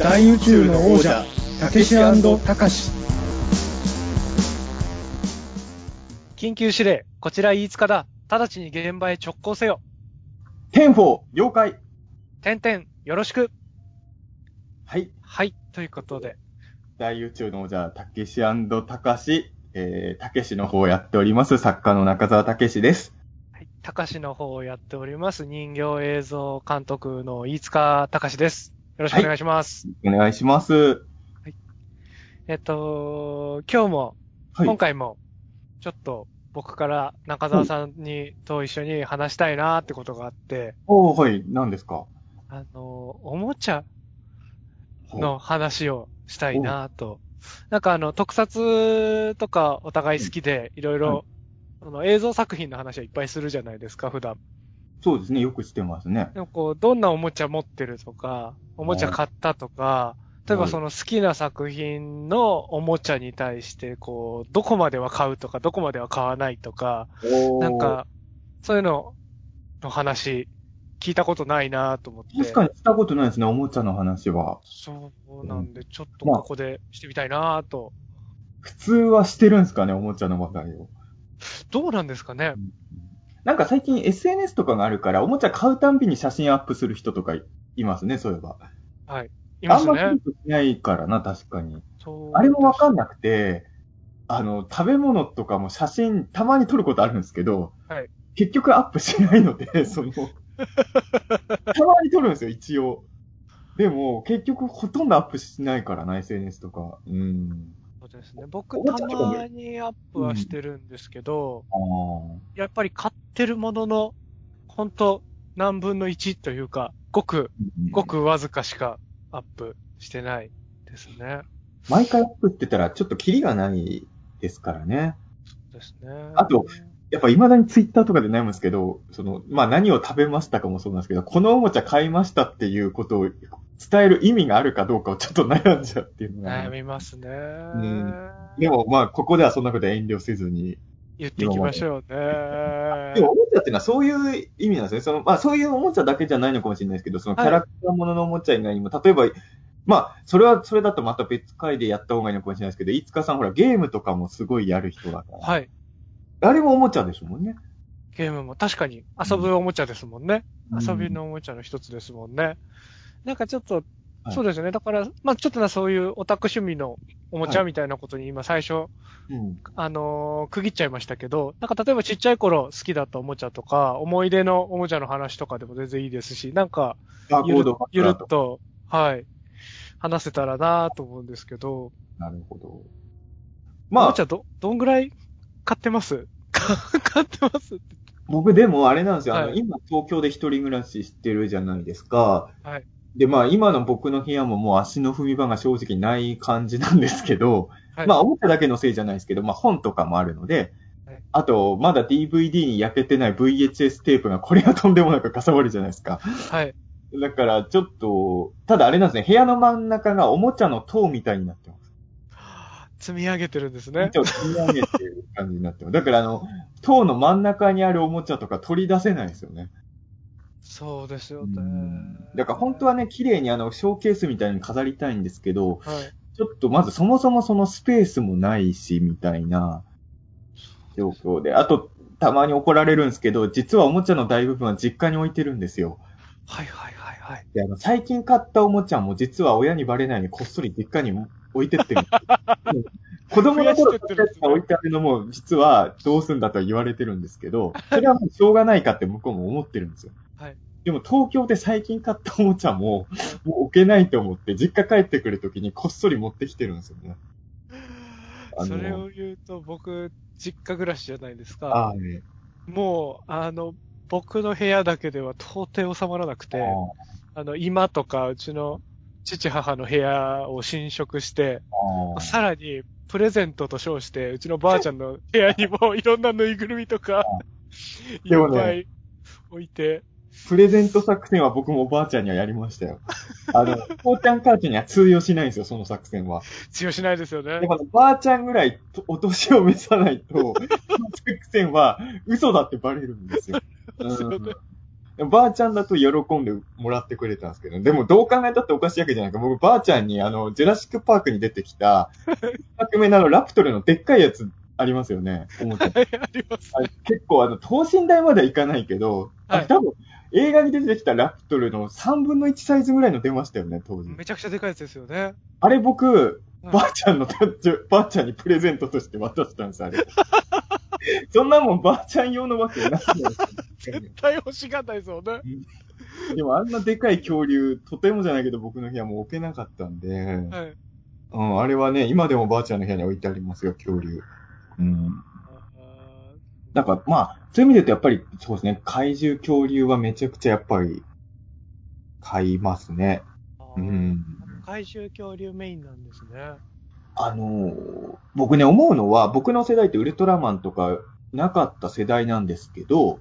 [0.00, 1.26] 大宇宙の王者
[1.60, 2.90] たけしたかし
[6.36, 8.06] 緊急指令、こちら飯塚だ。
[8.30, 9.82] 直ちに現場へ直行せよ。
[10.72, 11.78] テンフォー、了解。
[12.40, 13.50] テンテン、よろしく。
[14.86, 15.10] はい。
[15.20, 16.38] はい、ということで。
[16.96, 23.12] 大宇宙の王者、たけしたかし、えー、たけしの方をやっております、作家の中澤たけしです。
[23.52, 28.79] はい、高しの方をやっております、人形映像監督の飯塚隆です。
[29.00, 29.88] よろしくお願いします。
[30.04, 31.06] お願いします。
[32.48, 34.16] えっと、今日も、
[34.52, 34.66] はい。
[34.66, 35.16] 今回も、
[35.80, 41.42] ちょっと僕から中澤さんに、と一緒に話したいなーってことがあって、おー、はい。
[41.48, 42.08] 何ですか？
[42.48, 43.84] あの、おもちゃ
[45.14, 47.22] の話をしたいなと。
[47.70, 51.24] なんかあの、特撮とかお互い好きで、いろいはろ、
[51.82, 54.36] その映像作品の話はいっぱいするじゃないですか、普段。
[55.02, 55.40] そうですね。
[55.40, 56.32] よくしてますね。
[56.34, 60.16] でもこう、どんなおもちゃ持ってるとか、おもちゃ買ったとか、
[60.48, 67.08] 例えばはいその好きな作品のおもちゃに対して、こう、どこまでは買うとか、どこまでは買わないとか、
[67.58, 68.06] なん、か、
[68.62, 69.14] そういうの
[69.82, 70.48] の話、
[71.00, 72.30] 聞いたことないなと思って。
[72.36, 74.60] 確かにしたことないですね、おもちゃの話は。
[74.62, 77.92] そうなんで、ちょっとここでしてみたいなと。
[78.60, 80.88] 普通はしてるんですかね、おもちゃの話題を。
[81.70, 82.56] どうなんですかね
[83.44, 87.42] なんか最近 SNS とかがあるから、おもちゃ買うたんびに写真アップする人とかい
[87.76, 88.58] いますね、そういえば。
[89.06, 89.30] はい。
[89.62, 90.20] いますねあんまり。
[90.20, 91.82] しないからな、確かに。
[92.34, 93.66] あれもわかんなくて、
[94.28, 100.20] あの、食べ物とかも写真たまに撮ることあるんですけど、はい結局アップしないので、 その、た
[101.84, 103.04] まに撮るんですよ、一応。
[103.76, 107.00] でも、結局ほとんどアップしないからな、SNS とか。
[107.06, 107.72] うん。
[108.18, 108.44] ですね。
[108.46, 112.60] 僕、たまにアップはしてるんですけど、ああ。
[112.60, 114.14] やっぱり買ってるものの、
[114.66, 115.22] 本当
[115.56, 117.50] 何分の1というか、ごく、
[117.90, 118.98] ごくわずかしか
[119.30, 120.50] アップしてない
[120.90, 121.42] ですね。
[121.88, 124.06] 毎回アップってたらちょっとキリがない
[124.40, 125.16] ですからね。
[125.44, 126.10] そうですね。
[126.36, 126.66] あと、
[127.10, 137.28] やっぱ未だにツイッターとかで悩むんですけど、その、まあ何を食べましたかもそうなんですけど、このおもちゃ買いましたっていうことを伝える意味があるかどうかをちょっと悩んじゃうっていうのが、悩みますね。
[137.28, 138.14] ん
[138.58, 140.78] でもまあここではそんなこと遠慮せずに。
[141.18, 142.16] 言っていきましょうね。
[143.14, 145.00] でもおもちゃっていうのはそういう意味なんですね。
[145.02, 149.28] その、まあそういうおもちゃだけじゃないのかもしれないですけど、そのキャラクターもののおもちゃ以外にも、例えば、
[149.84, 155.38] まあ、それは、それだとまた別回でやった方がいいのかもしれないですけど、いつかさんほらゲームとかもすごいやる人だから。
[155.46, 155.68] はい。
[156.40, 157.56] あれもおもちゃでしょもんね。
[158.16, 160.44] ゲームも確かに遊ぶおもちゃですもんね。
[160.70, 162.56] うん遊びのおもちゃの一つですもんね。
[163.24, 163.84] なんかちょっと、
[164.24, 164.72] はいそうですね。
[164.72, 166.98] だから、まあちょっとなそういうオタク趣味の
[167.30, 168.88] おもちゃみたいなことに今最初、
[169.28, 169.60] うん。
[169.76, 176.98] あのー区切っちゃいましたけど、なんか例えばちっちゃい頃好きだったおもちゃとか、思い出のおもちゃの話とかでも全然いいですし、なんか、
[177.42, 178.28] ゆるゆるっと。
[178.28, 179.26] と、はい、
[179.98, 182.84] 話せたらなと思うんですけど、なるほど。
[183.94, 185.10] おまあもち、ゃど、どんぐらい
[185.70, 186.26] 買ってます？
[186.50, 187.84] 買ってますって
[188.26, 189.36] 僕でもあれなんですよ。
[189.36, 192.50] あの、はい今東京で一人暮らししてるじゃないですか。
[192.64, 192.84] はい。
[193.14, 198.06] で、まあ今の僕の部屋ももう足の踏み場が正直ない感じなんですけど、はい。
[198.08, 200.72] まあ、おもちゃだけのせいじゃないですけど、まあ、本とかもあるので、
[201.06, 206.18] はいあと、まだ DVD に焼けてない VHS テープが、これがとんでもなくかさばるじゃないですか。
[206.18, 206.74] はい。
[207.20, 211.79] だから、ちょっと、ただあれなんですね、部屋の真ん中がおもちゃの塔みたいになってます。
[213.00, 215.92] 積み上げてるんですね積み上げてる感じになってます。
[215.92, 216.42] だから、あの、
[216.82, 219.70] 塔の真ん中にあるおもちゃとか取り出せないですよね。
[220.62, 222.14] そうですようねん。
[222.36, 226.14] だから本当はね、綺麗にあの、ショーケースみたいに飾りたいんですけど、はい。
[226.34, 229.84] ちょっとまずそもそもそのスペースもないし、みたいな
[230.96, 231.54] 状況で。
[231.54, 235.98] あと、たまに怒られるんですけど、実はおもちゃの大部分は実家に置いてるんですよ。
[236.46, 237.46] はいはいはいはい。
[237.54, 241.12] で、あの、最近買ったおもちゃも実は親にバレないようにこっそり実家に
[241.54, 241.94] 置いてって。
[243.30, 250.12] 子供の頃買ったやつが置いてあるのも、実はどうすんだとは言われてるんですけど、それはもうしょうがないかって向こうも思ってるんですよ。
[250.36, 250.56] はい。
[250.84, 253.06] でも東京で最近買ったおもちゃも、
[253.44, 257.16] もう置けないと思って、実家帰ってくるときにこっそり持ってきてるんですよね。
[258.66, 261.68] それを言うと、僕、実家暮らしじゃないですか。
[261.68, 262.22] ああ、ね。
[262.66, 263.74] もう、あの、
[264.08, 266.60] 僕の部屋だけでは到底収まらなくて、
[267.34, 268.80] あの、今とか、うちの
[269.24, 271.62] 父母の部屋を侵食して、
[272.20, 277.24] さらに、プレゼントと称して、うちのばあちゃんの部屋にもいろんなぬいぐるみとか、
[278.24, 278.86] いでもねっぱい
[279.50, 280.04] 置いて、
[280.48, 283.00] プレゼント作戦は僕もおばあちゃんにはやりましたよ。
[283.52, 286.42] あの、父ちゃん母ちゃんには通用しないんですよ、その作戦は。
[286.70, 287.66] 通用しないですよねで。
[287.66, 293.60] も、ばあちゃんぐらいとお年を召さないと、その作戦は嘘だってバレるんですよ。
[293.98, 294.54] うん
[295.26, 296.08] ばあちゃんだと喜
[296.38, 299.38] んでもらってくれたんですけど、でもどう考えたっておかしいわけじゃないか。
[299.38, 302.10] 僕、ばあちゃんに、あの、ジュラシックパークに出てきた、
[302.92, 305.32] 1目のあの、ラプトルのでっかいやつありますよね。
[305.32, 306.70] はい、あります。
[306.74, 309.92] あれ結構、あの、等身大まではいかないけど、あはい多分、
[310.32, 314.08] 映画に出てきたラプトルの3分の1サイズぐらいの出ましたよね、当時。
[314.10, 315.34] めちゃくちゃでかいやつですよね。
[315.60, 317.26] あれ僕、うんばあちゃんの
[317.88, 320.06] ばあちゃんにプレゼントとして渡したんです、あれ。
[321.30, 323.48] そんなもんばあちゃん用のわけないじゃないですか。
[323.78, 325.40] 絶対欲しがったですよね。
[326.34, 330.76] でもあんなでかい恐竜、とてもじゃないけど僕の部屋も置けなかったんで、はい。
[331.32, 334.20] うん、あれはね、今でもばあちゃんの部屋に置いてありますよ、恐竜。
[334.78, 335.22] うん。
[335.46, 336.34] あ
[336.74, 341.02] だから、まあ、そういう意味で言うとやっぱり、そうですね、怪獣恐竜はめちゃくちゃやっぱり、
[342.20, 343.22] 買いますね。
[343.58, 344.24] ーうん。
[344.66, 346.52] 怪獣恐竜メインなんですね。
[347.26, 351.00] あのー僕ね、思うのは、僕の世代ってウルトラマンとか
[351.32, 353.20] なかった世代なんですけど、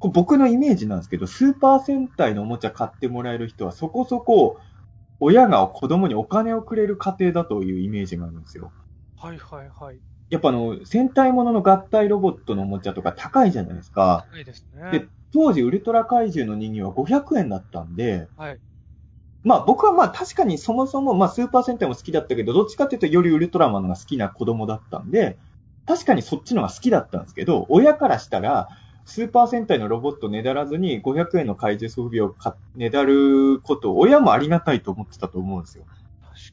[0.00, 4.60] 僕のイメージなんですけど、スーパー戦隊のおもちゃ買ってもらえる人はそこそこ、
[5.20, 8.72] 親が子供にお金をくれる家庭だというイメージがあるんですよ。
[9.16, 10.00] はいはいはい。
[10.30, 14.26] やっぱあの、戦隊ものの合体ロボットのおもちゃとか高いじゃないですか。
[14.30, 18.60] 高いですでね。、当時ウルトラ怪獣の人形は500円だったんで、はい。
[19.48, 25.38] まあ僕はまあ確かにそもそもまあスーパー戦隊も好きだったけど、どっちかっていうとよりウルトラマンが好きな子供だったんで、
[25.86, 28.68] 確かにそっちのが好きだったんですけど、親からしたら、
[29.06, 35.84] スーパー戦隊のロボットねだらずに500円の怪獣装備を買ねだることを親もありがたいと思ってたと思うんですよ。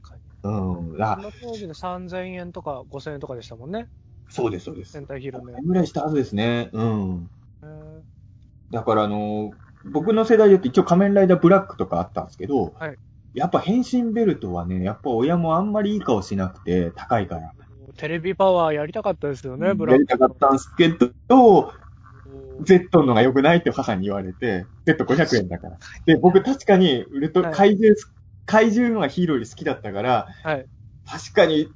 [0.01, 0.21] 確かに。
[0.43, 1.03] うん。
[1.03, 3.89] あその当時で3000円とか5000円とかでしたもんね。
[4.29, 4.93] そうです、そうです。
[4.93, 6.69] 戦隊ヒーローぐらいしたはずですね。
[6.71, 7.29] うん。
[8.71, 9.53] だからあの、
[9.85, 12.97] 僕の世代で言って一応仮面ライダーブラックとかあったんですけど、はい
[13.35, 17.51] やっぱ変身ベルトはね、やっぱ親もあんまりいい顔しなくて高いから。
[17.97, 19.97] テレビパワーやりたかったですよね、ブラック。
[19.97, 20.89] やりたかったんですけ
[21.27, 21.73] ど、
[22.61, 25.77] Z のが良くないって母に言われて、Z500 円だから。
[26.05, 27.95] で、僕確かにウルト、はい怪獣、
[28.45, 30.65] 怪獣のがヒーローより好きだったから、はい。
[31.05, 31.67] 確かに、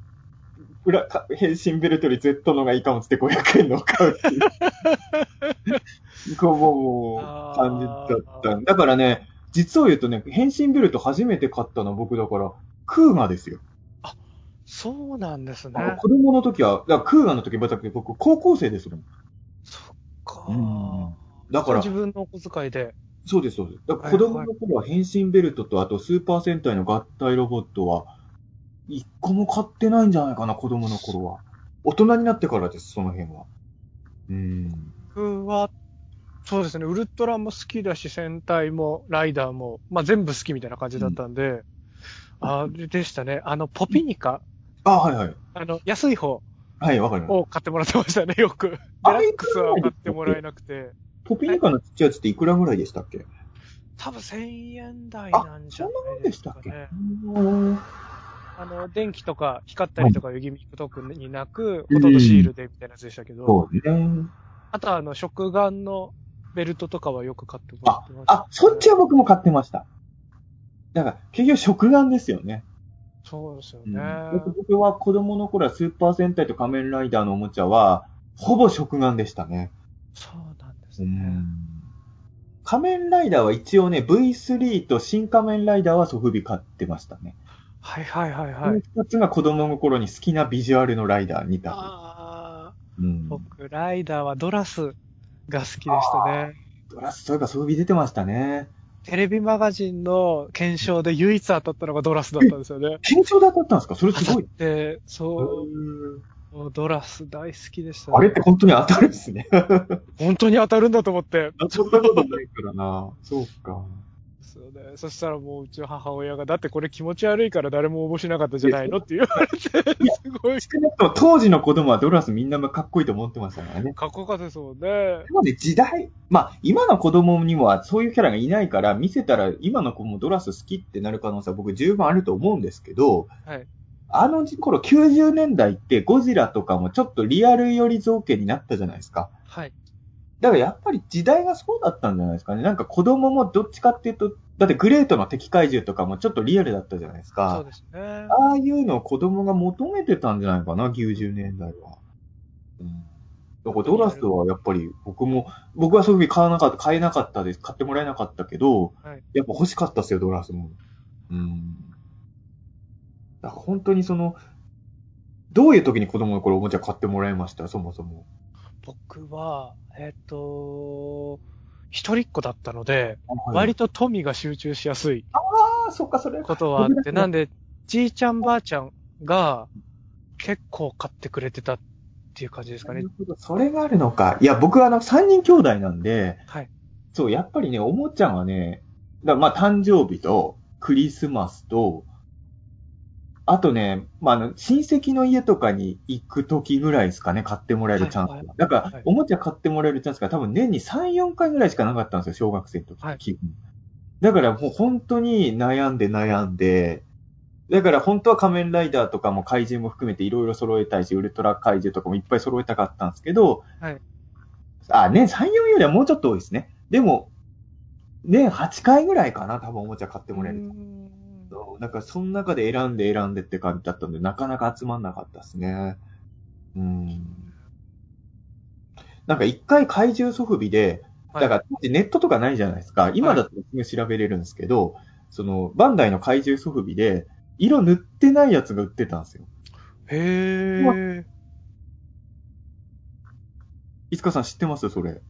[0.86, 4.40] 裏、か変身ベルトより Z のがいいかもって500円のを買うっていう。
[6.38, 12.52] こう、感じだっただからね、実を言うとね、変身ベルト初めて買ったのは僕だから、
[12.86, 13.60] クーガですよ。
[14.04, 14.16] あ
[14.66, 15.76] そうなんですね。
[16.00, 19.04] 子供の時は、だクーガの時、僕、高校生ですもん。
[19.64, 19.96] そっ
[20.26, 21.16] かうん
[21.52, 22.94] だから自、分のお小遣いで。
[23.26, 23.84] そうです、そうです。
[23.88, 28.06] だ子供の頃は変身ベルトと、あとスーパー戦隊の合体ロボットは、
[28.88, 31.42] 一個も買ってないんじゃないかな、子供の頃は。
[31.84, 33.46] 大人になってからです、その辺は。
[34.30, 34.94] うん。
[35.14, 35.72] 僕は、
[36.46, 41.64] そうですね、ウルトラも好きだし、戦隊も、ライダーも、まあ全部好きみたいな感じだったんで、
[42.42, 44.44] あれでしたね、あの、ポピニカ、
[44.84, 45.40] あ、はいはい。
[45.54, 46.44] あの、安い方。
[46.80, 47.40] はい、わかります。
[47.40, 48.80] を買ってもらってましたね、よく。
[49.04, 50.94] デラックスは買ってもらえなくて、
[51.24, 53.26] ポピニカのちっちゃいやつっていくらぐらいでしたっけ？
[53.98, 56.72] 多分1000円台なんじゃそんなもなんいでですかしたっけ？
[56.72, 56.92] ね。
[56.92, 57.86] うん
[58.56, 64.30] あの、電気とか光ったりとかいうギミック特になく、ほとんどシールでみたいなやつでしたけど、そうね。
[64.72, 66.14] あとはあの、食玩の
[66.60, 69.86] ベルトとかはよく買ってもらってました、あ、そっちは僕も買ってました。
[70.94, 72.64] だから、結局食玩ですよね。
[73.24, 74.02] そうですようんね。
[74.58, 79.72] 僕は子供の頃はスーパー戦隊と仮面ライダーのおもちゃは、ほぼ食玩でしたね。
[80.14, 81.38] そうなんですね。
[82.66, 87.36] 仮面ライダーは一応ね、V3 と新仮面ライダーはソフビ買ってましたね。
[87.82, 88.84] はいはいはいはい。
[88.96, 91.72] 二つが子供の頃に好きなビジュアルのライダー2体。
[91.74, 94.94] あうんー僕、ライダーはドラス
[95.50, 96.56] が好きでしたね。
[96.92, 98.68] ドラス、そういえばソフビ出てましたね。
[99.06, 102.98] テレビマガジンの検証で唯一当たったのがドラスだったんですよね。
[103.10, 103.96] 緊張で当たったんですか？
[103.96, 104.48] それすごい。
[104.58, 108.18] で、そうドラス大好きでした、ね。
[108.18, 109.48] あれって本当に当たるんですね。
[110.18, 111.52] 本当に当たるんだと思って。
[111.70, 113.10] そんなことないからな。
[113.24, 113.84] そうか。
[114.72, 114.94] ね。
[114.96, 119.72] そしたらもううちの母親が、だってこれ気持ち悪いから誰も応募しなかったじゃないのって言われて、す
[120.42, 123.94] ごい少なくとも当時の子供はドラスみんなかっこいいと思ってましたからね。
[123.94, 124.90] かっこよかったですもんね。
[124.90, 133.68] なので時代、まあ今の子供にはそういうキャラがいないから見せたら今の子もドラス好きってなる可能性は僕十分あると思うんですけど、はい。
[134.12, 139.30] あの頃90年代ってゴジラとかもちょっとリアル寄り造形になったじゃないですか。
[139.46, 139.74] はい。
[140.40, 142.64] だからやっぱり時代がそうだったんじゃないですかね。
[142.64, 147.64] なんか子供もどっちかっていうと、だってグレートの敵怪獣とかもちょっとリアルだったじゃないですそうか。
[147.64, 148.00] ですね。
[148.02, 151.98] ああいうのを子供が求めてたんじゃないかな、90年代は。
[152.82, 153.04] うん。
[153.64, 157.60] だからドラスはやっぱり僕も、僕はそういうふうに買わなかった、買えなかったです。
[157.60, 160.72] 買ってもらえなかったけど、はいやっぱ欲しかったですよ、ドラスも。
[161.32, 161.76] うん。
[163.42, 164.36] だから本当にその、
[165.54, 167.68] どういう時に子供の頃おもちゃ買ってもらいました？
[167.70, 168.26] そもそも。
[168.86, 171.40] 僕は、えっ、と、
[171.90, 173.18] 一人っ子だったので、
[173.54, 175.40] 割と富が集中しやすいあ
[175.90, 176.42] あ、そっか、それ。
[176.42, 177.50] ことはあって、なんで、
[177.88, 178.94] じいちゃんばあちゃん
[179.24, 179.68] が
[180.38, 181.80] 結構買ってくれてたっ
[182.36, 183.14] ていう感じですかねなる。
[183.18, 184.38] ほど、それがあるのか。
[184.42, 186.70] いや、僕はあの、三人兄弟なんで、はい。
[187.14, 188.84] そう、やっぱりね、おもちゃはね、
[189.24, 192.06] だまあ、誕生日と、クリスマスと、
[193.52, 198.36] あとね、まあ、あの、親戚の家とかに行く時ぐらいですかね、買ってもらえるチャンスが。
[198.36, 203.04] はいはいだから、はいおもちゃ買ってもらえるチャンスが多分年に3、4回ぐらいしかなかったんですよ、小学生の時。
[203.04, 203.18] はい
[204.22, 207.04] だからもう本当に悩んで悩んで、
[207.70, 214.02] だから本当は仮面ライダーとかも怪獣も含めていろいろ揃えたいし、ウルトラ怪獣とかもいっぱい揃えたかったんですけど、はい。
[214.90, 216.70] あ、年3、4よりはもうちょっと多いですね。
[216.90, 217.30] でも、
[218.26, 220.72] 年8回ぐらいかな、多分おもちゃ買ってもらえる。
[221.80, 225.98] なんか、その中で選んで選んでって感じだったんで、なかなか集まんなかったですね。
[226.76, 227.26] うん。
[229.26, 233.12] なんか一回怪獣ソフビで、はいだから当時ネットとかないじゃないですか。
[233.14, 234.96] 今だとすぐ調べれるんですけど、
[235.30, 237.28] その、バンダイの怪獣ソフビで、
[237.60, 239.48] 色塗ってないやつが売ってたんですよ。
[240.08, 241.26] へえ。
[244.10, 244.90] いつかさん知ってます？
[244.90, 245.22] それ。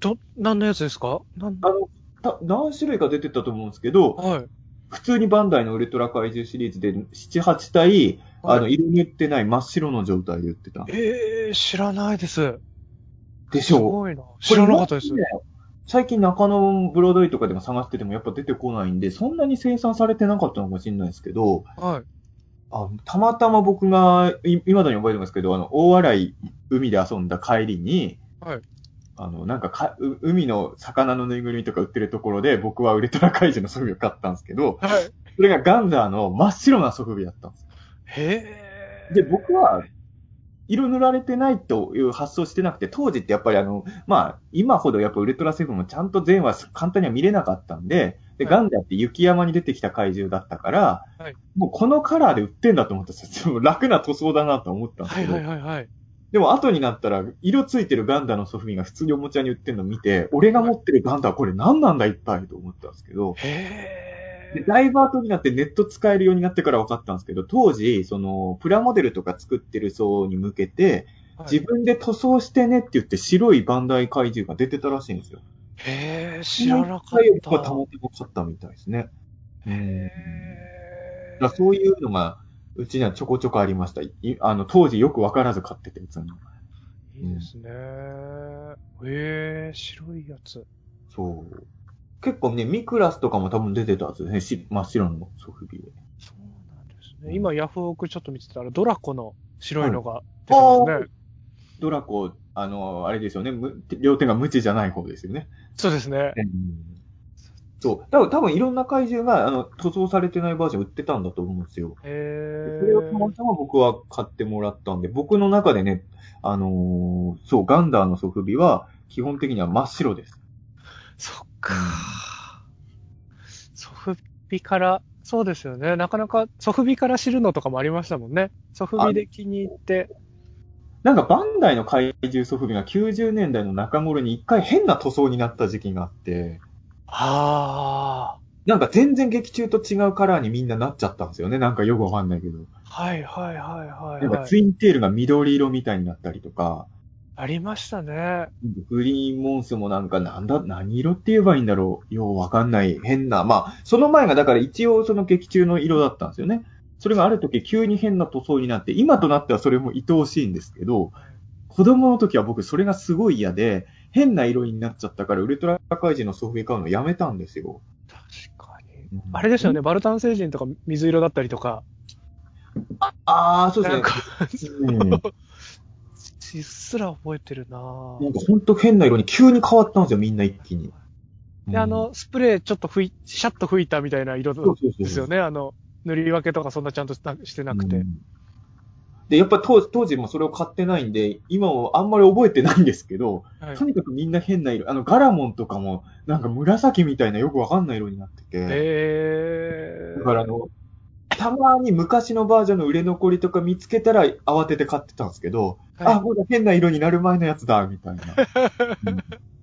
[0.00, 1.20] ど、何のやつですか？
[1.38, 1.90] あの、
[2.22, 4.46] た何種類か出てたと思うんですけど、はい。
[4.92, 10.84] 普通にバンダイのウルトラ怪獣シリーズで7、8体、あの、はい色塗ってない真っ白の状態で売ってた。
[10.88, 12.58] ええ知らないです。
[13.52, 14.22] ですしょごいな。
[14.40, 15.08] 知らなかったです
[15.86, 22.02] 最近中野ブロードウェイとかでも探しててもやっぱ出てこないんで、そんなに生産されてなかったのかもしれないですけど、はい。
[22.70, 26.34] あたまたま僕が、い未だに覚えてますけど、あの、大洗
[26.70, 28.60] 海で遊んだ帰りに、はい。
[29.22, 35.10] あの、なんかか、う海の魚のぬいぐるみとか売ってるところで、僕はウルトラ怪獣のソフビを買ったんですけど、はい。
[35.36, 37.66] それがガンダーの真っ白なソフビだったんです。
[38.06, 38.44] へ
[39.10, 39.14] え。
[39.14, 39.82] で、僕は、
[40.68, 53.60] 色塗られてないという発想してなくて、当時ってやっぱりあの、まあ、今ほどやっぱウルトラセブンもちゃんと全話簡単には見れなかったんで、で、はいガンダーって雪山に出てきた怪獣だったから、はいもうこのカラーで売ってんだと思ったんですよ。
[53.60, 55.88] 楽な塗装だなと思ったんですはいけど、はいはいはい。
[56.32, 63.34] でも後になったら、色ついてるガンダーのソフビが普通におもちゃに売ってるのを見て、俺が持ってるガンダーこれ何なんだ一体と思ったんですけど。
[64.54, 71.06] でだいぶ後になってネット使えるようになってから分かったんですけど、当時、その、プラモデルとか作ってる層に向けて、はい
[71.50, 75.40] 自分で塗装してねって言って白いバンダイ怪獣が出てたらしいんですよ。
[75.78, 77.50] へえ、知らなかった。
[77.50, 79.08] たまたま買ったみたいですね。
[79.66, 80.10] うんへ
[81.40, 82.41] だからそういうのが、
[82.74, 84.02] うちにはちょこちょこありました。
[84.02, 86.18] いあの、当時よく分からず買ってて、いつ。
[86.18, 86.22] い
[87.20, 87.70] いですね。
[89.04, 90.64] へえ、白いやつ。
[91.14, 91.66] そう。
[92.22, 94.40] 結構ね、ミクラスとかも多分出てたはずですね。
[94.40, 95.84] し真っ白のソフビで。
[96.18, 96.40] そう
[96.74, 97.34] なんですね。
[97.34, 101.06] 今、ヤフオクちょっと見てたら、ドラコの白いのが出てますね。
[101.80, 103.50] ドラコ、あの、あれですよね。
[103.50, 105.48] む両手が無知じゃない方ですよね。
[105.76, 106.32] そうですね。
[107.82, 108.06] そう。
[108.12, 111.96] 多分、多分いろんな怪獣が、あの、塗装されてないバージョン売ってたんだと思うんですよ。
[112.04, 112.08] へ
[112.78, 113.32] それをたまえ。
[113.32, 116.04] たま僕は買ってもらったんで、僕の中でね、
[116.42, 120.40] あのーそう、ガンダーのソフビは、基本的には真っ白です。
[121.18, 121.74] そっか。
[123.74, 124.16] ソフ
[124.48, 125.96] ビから、そうですよね。
[125.96, 128.52] なかなかソフビから知るのとかもありましたもんね。
[128.72, 130.08] ソフビで気に入って。
[131.02, 136.60] なんか、バンダイの怪獣ソフビが90年代の中頃に一回変な塗装になった時期があって、
[137.14, 141.58] あなんか全然劇中と違うカラーにみんななっちゃったんですよね。
[141.58, 142.58] なんかよくわかんないけど。
[142.84, 143.02] あ。
[143.02, 144.48] はいはいはいはい、なんかはい。
[144.48, 146.86] ツインテールが緑色みたいになったりとか、
[147.34, 148.46] ありましたね。
[148.90, 152.14] グリーンモンスもなんかなんだ、何色って言えばいいんだろう。
[152.14, 153.42] ようわかんない変な。
[153.44, 156.62] まあ、その前がだから一応その劇中の色だったんですよね。
[156.98, 161.10] それがある時急に変な塗装になって、今となってはそれも愛おしいんですけど、
[161.68, 167.82] 子供の時は僕それがすごい嫌で、変な色になっちゃったから、ウルトラ怪人のソフビ買うのやめたんですよ。
[168.08, 168.20] 確
[168.56, 169.08] かに。
[169.12, 171.82] うんあれですよね、バルタン星人とか水色だったりとか。
[173.24, 175.28] ああ、そうですねなんか。、
[176.54, 177.80] うっすら覚えてるなぁ。
[177.80, 180.92] ほんと変な色に急に変わったんですよ、みんな一気に。
[181.66, 185.38] で、あの、スプレーちょっと吹い、シャッと吹いたみたいな色うん、そうそうそうですよね。
[185.38, 187.96] あの、塗り分けとかそんなちゃんとなしてなくて。
[187.96, 188.18] うん
[189.28, 194.90] で、やっぱり当時当時もそれを買ってないんで、今もあんまり覚えてないんですけど、はいとにかくみんな変な色。
[194.90, 198.58] あの、ガラモンとかも、なんか紫みたいなよくわかんない色になってて。
[198.58, 200.18] へー。
[200.20, 200.68] だからあの、
[201.28, 208.22] たまに昔のバージョンの売れ残りとか見つけたら慌てて買ってたんですけど、はいあ、もう変な色になる前のやつだ、みたいな。
[209.06, 209.16] うん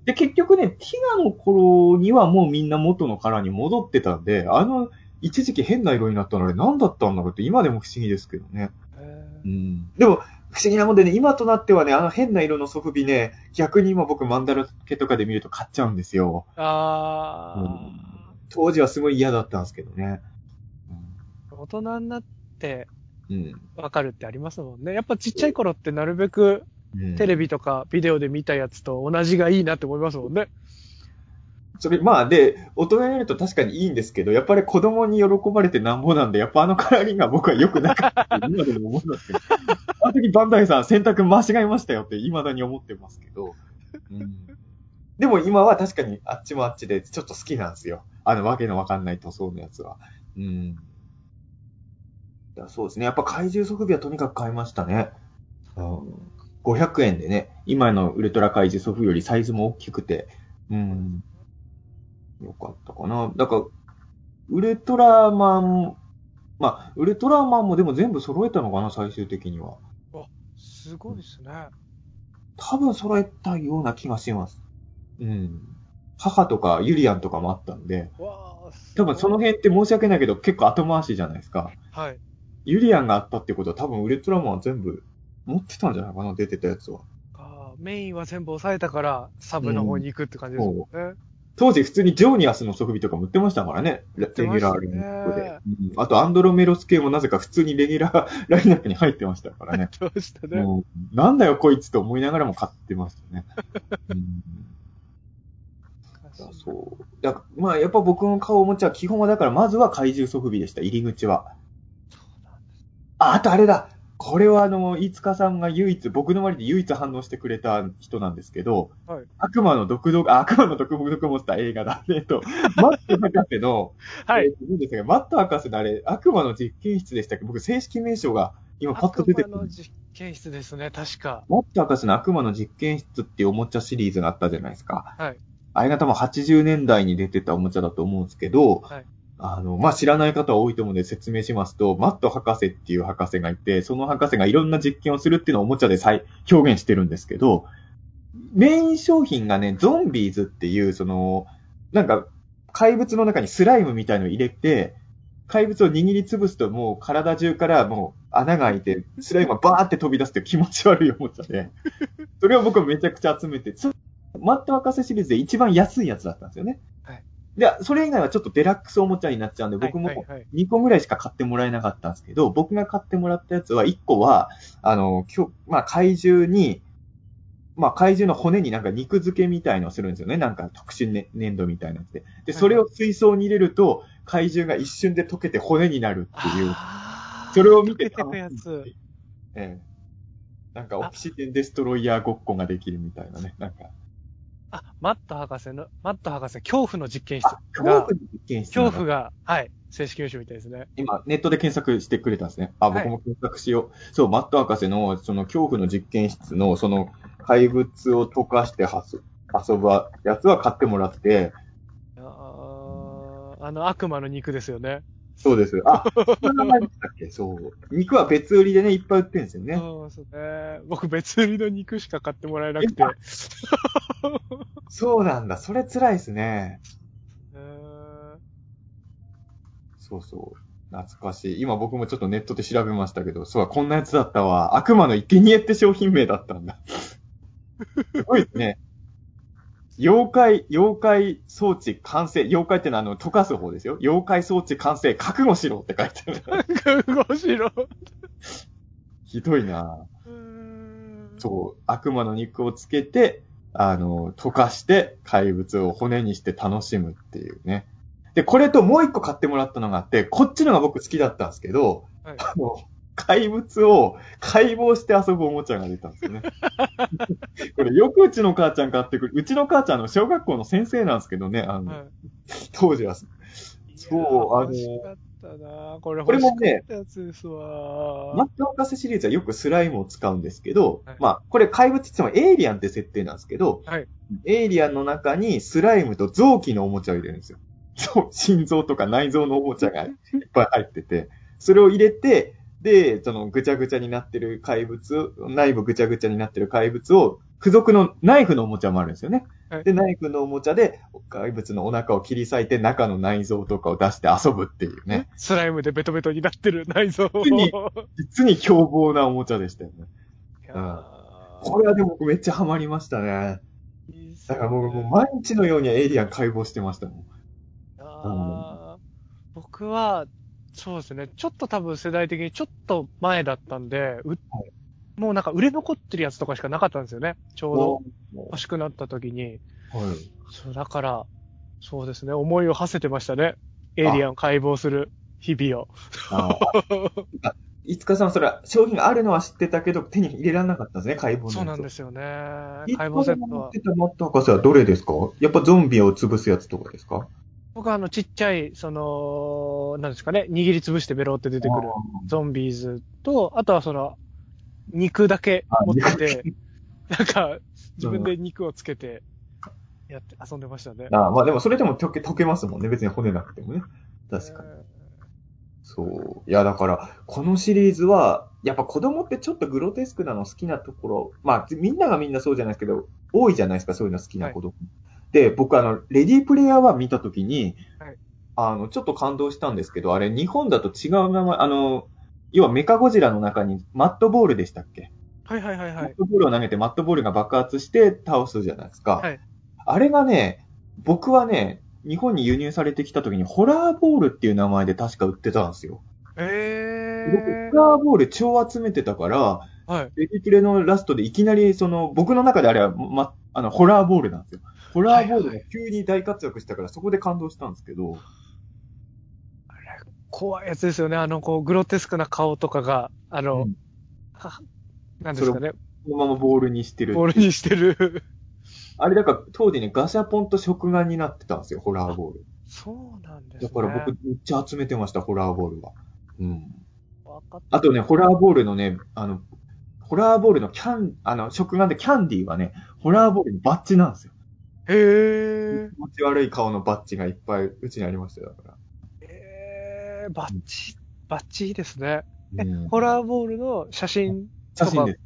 [0.10, 0.80] で、結局ね、ティ
[1.18, 4.90] ガの頃にはもうみんな元のカラーに戻ってたんで、あの、
[5.22, 8.72] 一時期変な色になったのあれ何だったんだろうって今でも不思議ですけどね。
[9.46, 9.92] へうん。
[9.98, 16.46] でも、不思議なもんでね、今となってはね、あの変な色のソフビね、逆に今僕マンダラケとかで見ると買っちゃうんですよ。
[16.56, 17.56] あ
[18.50, 20.22] 当時はすごい嫌だったんですけどね。
[21.52, 22.24] ー、大人になっ
[22.58, 22.88] て
[23.30, 23.62] うん。
[23.76, 24.94] わかるってありますもんね。
[24.94, 26.64] やっぱちっちゃい頃ってなるべく
[26.96, 30.50] うんテレビとかビデオで見たやつと同じがいいなって思いますもんね。
[31.80, 39.40] それ、まあで、大人になると確かにいいんですけど、やっぱり子供に喜ばれてなんぼなんで、やっぱあのカラーリングは僕は良くなかったって今でも思いますけど。
[40.04, 43.56] あの時バンダイさん選択間違えましたよって未だに思ってますけど。
[44.12, 44.36] うん、
[45.18, 48.04] でも今は確かにあっちもあっちでちょっと好きなんですよ。
[48.26, 49.98] あのわけのわかんない塗装のやつは。
[50.38, 50.44] うん。
[50.44, 50.76] い
[52.58, 53.06] やそうですね。
[53.06, 55.12] やっぱ怪獣ソフビはとにかく買いましたね。
[55.78, 55.86] うん、
[56.64, 60.28] 500円でね、今のウルトラ怪獣ソフよりサイズも大きくて、
[60.70, 61.24] うん。
[62.42, 63.32] よかったかな。
[63.36, 63.62] だから、
[64.50, 65.98] ウルトラマン、
[66.60, 69.80] まあ、ウルトラマンもでも全部揃えたのかな、最終的には。
[70.56, 71.70] すごいですね。
[72.58, 74.60] 多分揃えたような気がします。
[75.20, 75.62] うん。
[76.18, 78.12] 母とかユリアンとかもあったんで、
[78.96, 81.72] 多分その辺って申し訳ないけど結構後回しじゃないですか。
[81.92, 82.20] はい。
[82.66, 85.04] ユリアンがあったってことは多分ウルトラマンは全部
[85.46, 87.04] 持ってたんじゃないかな、出てたやつは。
[87.34, 91.16] あーメインは全部抑えたから、サブの方に行くって感じですもんね。
[91.60, 94.06] 当時普通にジョーニアスのソフビとかも売ってましたからね。
[94.16, 95.60] レギュラーラインナップで。
[95.92, 99.90] うんあとアンドロメロス系もなぜか普通にレギュラーラインナップに入ってましたからね。
[100.00, 100.64] どうしたね。
[101.12, 103.46] なんだよこいつと思いながらも買ってましたね。
[104.10, 104.44] うん
[106.54, 107.04] そう。
[107.22, 111.52] だまあ、やっぱ僕の買うおもちゃは基本はだから、まずは怪獣ソフビでした、入り口は。
[113.18, 113.90] あ、あとあれだ
[114.22, 122.04] これはあの、飯塚さんが唯一、僕の周りで唯一反応してくれた人なんですけど、はい悪魔の毒毒、 あ悪魔の毒毒持った映画だ。
[122.14, 122.42] えっと、
[122.76, 123.94] マット博士の、
[124.26, 124.52] はいえっ。
[124.52, 125.04] と何でしたっけ？
[125.04, 127.46] マット博士のあれ、悪魔の実験室でしたっけ？
[127.46, 129.56] 僕、正式名称が今パッと出てくる。
[129.56, 131.46] 悪魔の実験室ですね、確か。
[131.48, 135.16] マット博士の悪魔の実験室っていうおもちゃシリーズがあったじゃないですか。
[135.18, 135.38] はい。
[135.74, 139.06] あれが多分80年代に出てたおもちゃだと思うんですけど、はい
[139.40, 147.66] あの、まあ、知らない方は多いと思うので説明しますと、マット博士っていう博士がいて、その博士がいろんな実験をするっていうのをおもちゃで再表現してるんですけど、
[148.54, 151.48] メイン商品がね、ゾンビーズっていう、その、
[151.94, 152.28] なんか、
[152.74, 154.96] 怪物の中にスライムみたいのを入れて、
[155.48, 161.72] 怪物を握りつぶすともう体中からもう穴が開いて、スライムがバーって飛び出すっていう気持ち悪いおもちゃで、
[162.40, 163.92] それを僕はめちゃくちゃ集めて、そ
[164.40, 166.80] マット博士シリーズで一番安いやつだったんですよね。
[167.66, 167.78] はい。
[167.78, 174.50] で、それ以外はちょっとデラックスおもちゃになっちゃうんで、僕もはいはいはい2個ぐらいしか買ってもらえなかったんですけど、僕が買ってもらったやつは1個は、
[174.82, 176.82] あの、きょまあ、怪獣に、
[177.76, 180.38] まあ、怪獣の骨になんか肉付けみたいのをするんですよね。
[180.38, 182.26] なんか特殊ね粘土みたいなやつで。
[182.46, 186.76] で、それを水槽に入れると、怪獣が一瞬で溶けて骨になるっていう。
[187.54, 188.84] それを見て溶けてくやつ。
[189.56, 189.90] ええ。
[190.74, 193.56] なんかオプシデンデストロイヤーごっこができるみたいなね。
[193.58, 193.90] なんか、
[194.72, 200.88] あ、マット博士の、マット博士、恐怖の実験室恐が怖、の実験室恐怖が、はい、正式名称みたいですね。
[200.96, 202.74] 今、ネットで検索してくれたんですね。
[202.80, 203.92] あ、はい僕も検索しよう。
[204.14, 207.14] そう、マット博士の、その恐怖の実験室の、その
[207.46, 209.24] 怪物を溶かしてはす
[209.68, 209.88] 遊ぶ
[210.24, 211.54] やつは買ってもらって、
[212.16, 215.04] あーあの悪魔の肉ですよね。
[215.42, 215.82] そうです。
[215.86, 216.04] あ、
[216.42, 217.30] そんな名前でしたっけ？
[217.30, 217.96] そう。
[217.96, 219.76] 肉は別売りでね、いっぱい売ってるんですよね。
[219.78, 220.82] そうですね。
[220.86, 223.04] 僕別売りの肉しか買ってもらえなくて。
[224.90, 225.58] そうなんだ。
[225.58, 226.82] それ辛いですね。
[229.98, 230.96] そうそう。
[230.96, 231.62] 懐かしい。
[231.62, 234.76] 今僕もちょっとネットで調べましたけど、そうこんなやつだったわ。
[234.76, 236.82] 悪魔の生贄って商品名だったんだ。
[238.16, 238.78] すごいですね。
[240.00, 242.42] 妖怪、妖怪装置完成。
[242.46, 243.98] 妖怪ってのはあの、溶かす方ですよ。
[244.00, 247.04] 妖怪装置完成、覚悟しろって書いてある。
[247.04, 247.70] 覚悟しろ。
[249.26, 250.06] ひどいな
[251.38, 251.82] そう。
[251.86, 257.86] 悪魔の肉をつけて、あの、溶かして怪物を骨にして楽しむっていうね。
[258.36, 262.78] で、これともう一個買ってもらったのがあって、こっちのが僕好きだったんですけど、はいあの、
[263.20, 266.42] 怪物を解剖して遊ぶおもちゃが出たんですよね。
[267.76, 269.34] これよくうちの母ちゃん買ってくる。
[269.36, 272.08] うちの母ちゃんの小学校の先生なんですけどね、あの、はい
[272.72, 273.16] 当時は。
[273.16, 273.26] そ
[274.18, 276.84] うあのこれこれもね。
[276.88, 284.08] マット博士シリーズはよくスライムを使うんですけど、はいまあ、これ怪物って言ってもエイリアンって設定なんですけど、はい
[284.46, 287.58] エイリアンの中にスライムと臓器のおもちゃを入れるんですよ。
[287.96, 290.10] そう、心臓とか内臓のおもちゃがいっ
[290.54, 299.46] ぱい入ってて、それを入れて、で、そのぐちゃぐちゃになってる怪物、内部ぐちゃぐちゃになってる怪物を、付属のナイフのおもちゃもあるんですよね。
[299.70, 305.28] はいで、ナイフのおもちゃで怪物のお腹を切り裂いて中の内臓とかを出して遊ぶっていうね。
[305.36, 307.44] スライムでベトベトになってる内臓を。
[307.44, 307.72] 実に
[308.18, 310.06] 実に凶暴なおもちゃでしたよね。
[310.68, 311.04] やうんー
[311.62, 313.60] これはでも僕めっちゃハマりましたね。
[314.48, 317.26] だからもう、もうね毎日のようにエイリアン解剖してましたもん。
[318.00, 319.00] あー
[319.54, 320.26] 僕は、
[320.74, 324.36] そうですね、ちょっと多分世代的にちょっと前だったんで、う
[325.18, 327.36] もうなんか売れ残ってるやつとかしかなかったんですよね。
[327.56, 328.02] ちょうど
[328.52, 329.60] 欲しくなった時に。
[329.92, 330.32] はい。
[330.52, 331.28] そう、だから、
[331.82, 333.56] そうですね、思いを馳せてましたね。
[333.98, 335.88] エイリアンを解剖する日々を。
[337.86, 341.50] いつかさん、それは商品があるのは知ってたけど、手に入れられなかったんですね、解剖の。
[341.50, 342.22] そうなんですすよね。
[342.98, 343.70] 解剖セットは持っ。
[343.72, 345.14] てたマット博士はどれですか？
[345.40, 347.28] やっぱゾンビを潰すやつとかですか？
[347.74, 351.90] 僕はあの、ちっちゃい、その、なんですかね、握りつぶしてベロって出てくる
[352.28, 354.18] ゾンビーズと、あとはその、
[354.88, 356.44] 肉だけ持ってて、
[357.10, 357.60] なんか、
[357.98, 359.24] 自分で肉をつけて、
[360.08, 361.10] やって、遊んでましたね。
[361.12, 362.90] ああまあでもそれでも溶け、溶けますもんね。
[362.90, 363.82] 別に骨なくてもね。
[364.30, 364.70] 確かに。
[365.84, 366.50] そう。
[366.50, 374.74] いや、だから、このシリーズは、やっぱ子供ってちょっとグロテスクなの好きなところ、まあ、みんながみんなそうじゃないですけど、多いじゃないですか、そういうの好きな子供。
[375.32, 378.18] で、僕あの、レディープレイヤー1見たときに、はい
[378.56, 382.08] あの、ちょっと感動したんですけど、あれ、日本だと違う名前、あの、
[382.52, 385.12] 要はメカゴジラの中にマットボールでしたっけ、
[385.44, 386.04] はいはいはいはい。
[386.04, 389.18] マットボールを投げてマットボールが爆発して倒すじゃないですか。
[389.18, 389.40] はい
[389.92, 390.68] あれがね、
[391.04, 396.04] 僕はね、日本に輸入されてきた時にホラーボールっていう名前で確か売ってたんですよ。
[396.38, 399.92] え僕、ホラーボール超集めてたから、ー。
[399.92, 400.12] はい。
[400.16, 404.62] レディプレのラストでいきなり、その、僕の中であれは、ま、あの、ホラーボールなんですよ。
[404.94, 408.18] ホラーボールが急に大活躍したから、そこで感動したんですけど、
[410.30, 411.18] 怖いやつですよね。
[411.18, 413.76] あの、こう、グロテスクな顔とかが、あの、うん
[414.34, 414.62] は
[415.22, 415.72] なんですかね。
[416.06, 417.14] そのままボールにしてる。
[417.14, 418.24] ボールにしてる。
[418.98, 422.46] あれだから、当時ね、ガシャポンと食玩になってたんですよ、ホラーボール。
[422.68, 423.68] そうなんですね。
[423.68, 425.92] だから僕、めっちゃ集めてました、ホラーボールは。
[426.40, 426.86] うん。
[427.70, 429.42] あとね、ホラーボールのね、あの、
[430.00, 434.34] ホラーボールのキャン、あの、食玩でキャンディーはね、ホラーボールのバッジなんですよ。
[434.90, 435.92] へー。
[435.92, 438.78] 気持ち悪い顔のバッジがいっぱいうちにありましたよ、だから。
[439.22, 440.98] えー、バッチ、
[441.28, 442.24] バッチいいですね。
[442.58, 444.92] え、うんホラーボールの写真とか？
[444.92, 445.20] 写真です。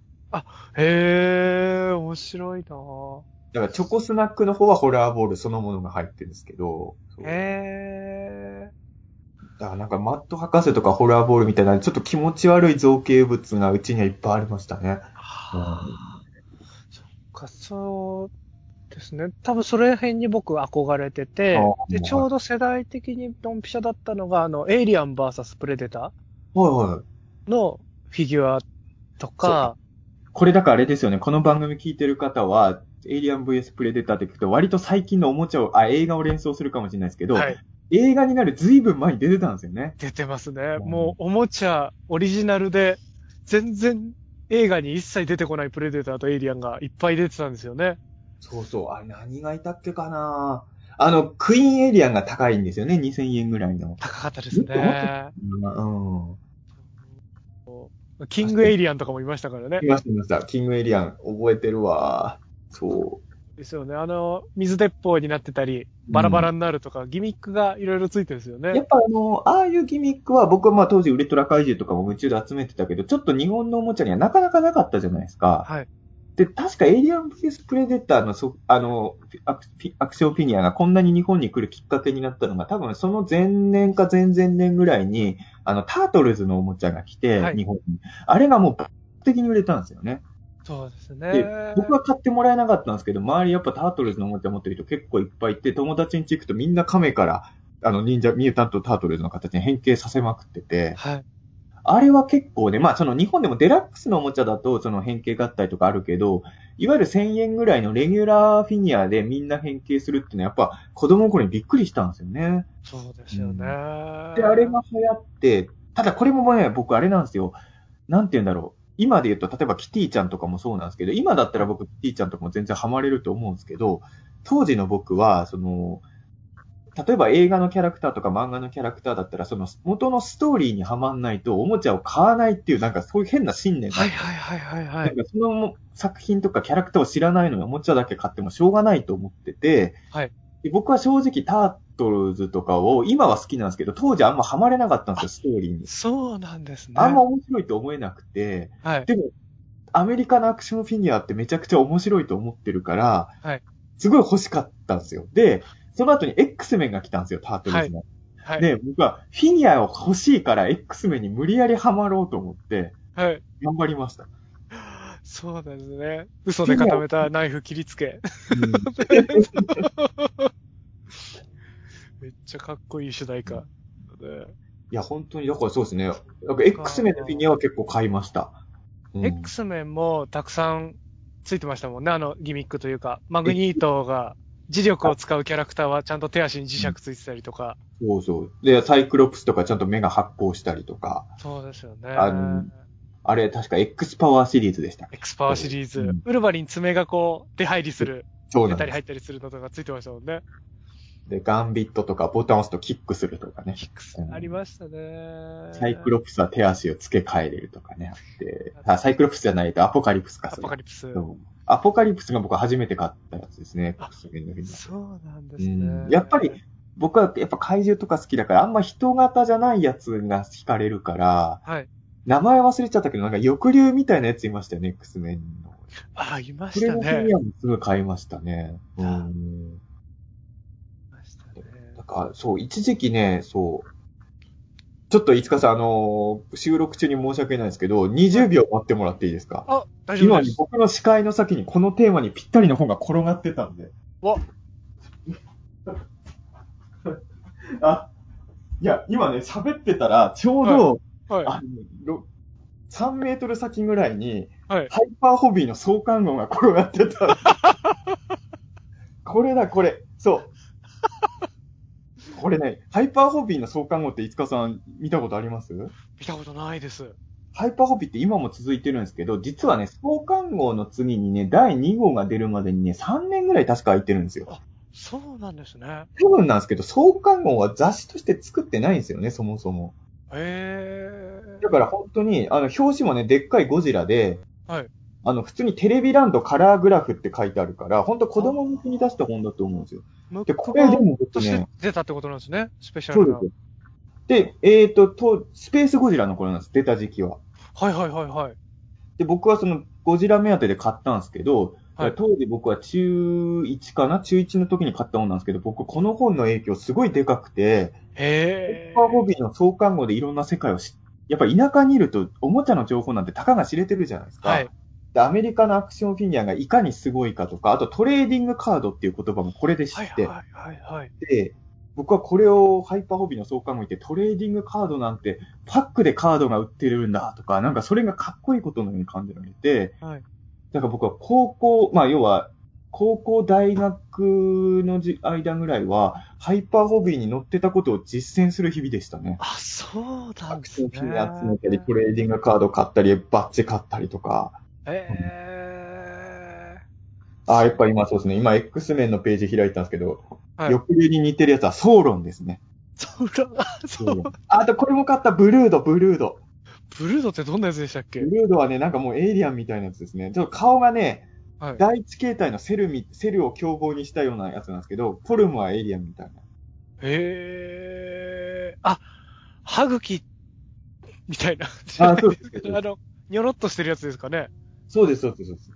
[0.76, 3.22] へー、面白いなぁ。
[3.54, 8.70] だからチョコスナックの方はホラーボールそのものが入ってるんですけど、へ
[9.60, 14.90] だからなんかマット博士とかホラーボールみたいなちょっと気持ち悪い造形物がうちにはいっぱいありましたね。
[14.90, 15.00] ー。
[15.14, 15.88] はぁ。
[16.90, 18.43] そっか、そう
[18.94, 19.28] ですね。
[19.44, 26.12] 多分それ辺に僕憧れててあ、で、ちょうど世代的にドンピシャだったのが、あの、エイリアン VS プレデタは
[26.56, 27.02] いは
[27.48, 27.50] い。
[27.50, 27.80] ーの
[28.10, 28.60] フィギュア
[29.18, 29.76] とか、
[30.32, 37.58] これだからあれですよね、この番組聞いてる方は、エイリアン VS プレデターって聞くと割と最近のおもちゃを、あ、映画を連想するかもしれないですけど、はい、
[37.92, 39.96] 映画になるずいぶん前に出てたんですよね。
[40.00, 40.78] 出てますね。
[40.80, 42.98] うんもう、おもちゃ、オリジナルで、
[43.46, 44.14] 全然
[44.50, 47.98] 映画に一切出てこないプレデターとエイリアンがいっぱい出てたんですよね。
[48.44, 48.88] そうそう。
[48.90, 50.66] あれ何がいたっけかな
[50.98, 52.98] あの、クイーンエイリアンが高いんですよね。
[52.98, 53.98] 2000円ぐらいの。
[54.00, 55.34] 高かったですね。
[55.52, 55.84] う
[56.34, 56.40] ん。
[58.30, 59.86] キングエイリアンとかもいましたからねい。
[59.88, 60.44] ました、いました。
[60.46, 62.40] キングエイリアン、覚えてるわ。
[62.70, 63.22] そ
[63.56, 63.96] ですよね。
[63.96, 68.76] あの、水鉄砲になってたり、バラバラになるとか、ギミックがいろいろついてるんですよう。
[68.78, 68.88] やっね。
[68.90, 75.66] ぱあの、ああいうギミックは僕はまあ当時ウルトラ怪獣とかも夢中で集めてたけど、ちょっと日本のおもちゃにはなかなかなかったじゃないですか。
[75.66, 75.90] はい。
[76.36, 79.16] で、確かエイリアン VS プレデターのそ、あの、
[79.46, 79.68] アク
[80.00, 88.00] アクションフィギュアがこんなに日本に来るきっかけになったのが、多分その前年か前々年ぐらいに、あの、タートルズのおもちゃが来て、はい日本に。
[88.26, 88.78] あれがもう、
[89.24, 90.22] 的に売れたんですよね。
[90.64, 91.74] そうですでね。
[91.76, 97.44] 僕は買ってもらえなかったんですけど、周りやっぱタートルズのおもちゃ持ってる人結構いっぱいいて、友達に行くとみんな亀から、
[97.84, 101.26] あの、忍者、ミュータントタートルズの形に変形させまくってて、はい。
[101.86, 106.44] あれは結構ね、まあその日本でもデラックスのおもちゃだとその変形合体とかあるけど、
[106.78, 112.66] いわゆる1000円ぐらいのレギュラーフィギュアでみんな変形するっていうのはやっぱ子供の頃にびっくりしたんですよね。
[112.84, 113.66] そうですよね。
[114.36, 117.54] で、あれが流行って、ただこれもね、僕あれなんですよ。
[118.08, 118.80] なんて言うんだろう。
[118.98, 124.02] 今で言うと、例えばキティちゃんとかもそうなんですけど、今だったら僕キティちゃんとかも全然ハマれると思うんですけど、
[124.44, 126.02] 当時の僕は、その、
[126.96, 135.08] 例えば映画のキャラクターとか漫画のキャラクターだったら、その元のストーリーにはまんないとおもちゃを買わないっていう、なんかそういう変な信念がはいはいはいはい。
[135.08, 140.32] なんかその作品とかキャラクターを知らないのにおもちゃだけ買ってもしょうがないと思ってて、はい
[140.64, 145.88] で僕は正直タートルズとかを今は好きなんですけど、当時あんまハマれなかったんですよ、ストーリーに。
[145.88, 146.94] そうなんですね。
[146.98, 149.06] あんま面白いと思えなくて、はい。
[149.06, 149.26] でも、
[149.92, 153.62] アメリカのアクションフィギュアってめちゃくちゃ面白いと思ってるから、はい
[153.98, 155.28] すごい欲しかったんですよ。
[155.34, 158.04] で、その後に X メンが来たんですよ、タートルズの。
[158.38, 158.62] はい。
[158.62, 163.42] で、僕はフィギュアを欲しいから X メンに無理やりハマろうと思って、はい。
[163.62, 164.28] 頑張りました。
[165.24, 166.28] そうなんですね。
[166.46, 168.20] 嘘で固めたナイフ切りつけ。
[172.20, 173.56] めっちゃかっこいい主題歌。
[173.56, 173.64] ね
[174.92, 176.12] いや、本当に、だからそうですね。
[176.44, 178.52] なんか X メンのフィギュアは結構買いました。
[179.14, 180.96] うん X メンもたくさん
[181.44, 183.22] ついてましたもんね、あのギミックというか。
[183.30, 184.36] マグニートが、
[184.74, 187.78] 磁力を使うキャラクターはちゃんと手足に磁石ついてたりとか。
[188.02, 188.52] そうそう。
[188.64, 191.26] で、サイクロプスとかちゃんと目が発光したりとか。
[191.38, 192.10] そうですよね。
[192.10, 192.64] あの
[193.26, 196.02] あれ、確か X パワーシリーズでしたっけ？X パワーシリーズ。
[196.02, 198.70] うんウルヴァリン爪がこう、出入りする、そう。
[198.70, 200.42] 出たり入ったりするのとかついてましたもんね。
[201.28, 203.76] で、ガンビットとかボタンを押すとキックするとかね。
[203.78, 205.70] キックスうんありましたね。
[205.74, 208.74] サイクロプスは手足を付け替えれるとかね、あって。
[208.84, 211.14] あ、サイクロプスじゃないとアポカリプスか、アポカリプス。
[211.14, 213.96] そうアポカリプスが僕初めて買ったやつですね。
[214.64, 216.10] そうなんでうすねん。
[216.10, 216.52] やっぱり、
[216.98, 221.88] 僕はやっぱ怪獣とか好きだから、あんま人型じゃないやつが惹かれるから、はい。
[222.26, 225.74] 名前忘れちゃったけど、なんか翼竜みたいなやついましたよね、X メンの。
[226.16, 226.98] あ、いましたね。
[226.98, 228.80] のフィギュアもすぐ買いましたね。
[228.98, 229.80] うあん。
[231.10, 233.93] いましたねだから、そう、一時期ね、そう、
[235.14, 239.64] ちょっと、いつかさん、あのー収録中に申し訳ないですけど、20秒待ってもらっていいですか？
[239.68, 240.56] あ、大丈夫です。
[240.58, 243.92] 僕の視界の先にこのテーマにぴったりの本が転がってたんで。
[244.22, 244.38] わ、
[247.82, 248.10] あ、
[248.82, 251.00] いや、今ね、喋ってたら、ちょうど、
[251.30, 251.46] はい。
[251.46, 252.26] あのろ
[252.90, 254.88] 3メートル先ぐらいに、はい。
[254.90, 257.38] ハイパーホビーの創刊号が転がってた。
[259.24, 260.04] これだ、これ。
[260.18, 260.50] そう。
[262.44, 265.74] これね、ハイパーホビーの創刊号って、いつかさん見たことあります？
[265.74, 267.16] 見たことないです。
[267.54, 274.60] ハイパーホビーって今も続いてるんですけど、実はね、創刊号の次にね、第2号が出るまでにね、3年ぐらい確か空いてるんですよ。
[274.92, 276.04] そうなんですね。
[276.22, 279.94] 多分なんですけど、創刊号は雑誌として作ってないんですよね、そもそも。
[280.34, 281.10] へ
[281.62, 284.88] だから本当に、あの、表紙もね、でっかいゴジラで、はい。
[285.26, 290.02] あの、普通にテレビランドカラーグラフって書いてあるから、本当子供向けに出した本だと思うんですよ。
[290.32, 290.44] ー。
[290.44, 292.72] で、これでも僕としてね、出たってことなんですね。
[292.82, 293.40] スペシャルな。
[293.40, 293.52] そうですよ。
[294.28, 297.38] で、えっ、と、と、スペースゴジラの頃なんです、出た時期は。
[297.76, 298.54] はいはいはいはい。
[299.18, 304.20] で、僕はその、ゴジラ目当てで買ったんですけど、はい当時僕は中1かな？
[304.20, 310.96] 中1の時に買った本なんですけど、僕この本の影響すごいでかくて、へペッパーホビーの創刊号でいろんな世界を知っ
[311.28, 314.50] やっぱ田舎にいると、おもちゃの情報なんてたかが知れてるじゃないですか。
[314.50, 314.70] はい。
[315.14, 321.12] でアメリカのアクションフィギュアがいかにすごいかとか、あとトレーディングカードっていう言葉もこれで知って、はいはいはいはい。
[321.28, 321.56] で、
[321.96, 330.24] 僕はこれをハイパーホビーの創刊号にてトレーディングカードなんてパックでカードが売ってるんだとか、なんかそれがかっこいいことのように感じられて、はい。
[330.74, 332.50] だから僕は高校、まあ要は、
[332.90, 339.38] 高校大学のじ間ぐらいは、ハイパーホビーに載ってたことを実践する日々でしたね。
[339.40, 344.63] あ、そうなアんですねクションフィギュア集めたり、トレーディングカード買ったり、バッジ買ったりとか。
[344.86, 346.78] え
[347.48, 348.36] あ、やっぱ今そうですね。
[348.36, 350.64] 今 X メンのページ開いたんですけど、ー。
[350.64, 350.72] はい。
[350.72, 352.62] 翼竜に似てるやつはソーロンですね。
[352.96, 353.48] そうだ、
[353.86, 354.24] そう。
[354.48, 356.40] ああとこれも買ったブルード、ブルード。
[356.98, 358.22] ブルードってどんなやつでしたっけ？
[358.22, 360.32] ブルードはね、なんかもうエイリアンみたいなやつですね。
[360.32, 361.28] ちょっと顔がね、
[361.60, 361.76] はい。
[361.78, 366.34] 第一形態のセルみ、セルを凶暴にしたようなやつなんですけど、フォルムはエイリアンみたいな。
[367.02, 368.80] へー。
[368.84, 369.00] あ、
[369.64, 370.24] 歯茎
[371.28, 371.66] みたいな。
[371.66, 372.98] あそうです あの、
[373.30, 374.50] にょろっとしてるやつですかね。
[374.94, 375.72] そうです、そうです、そうです。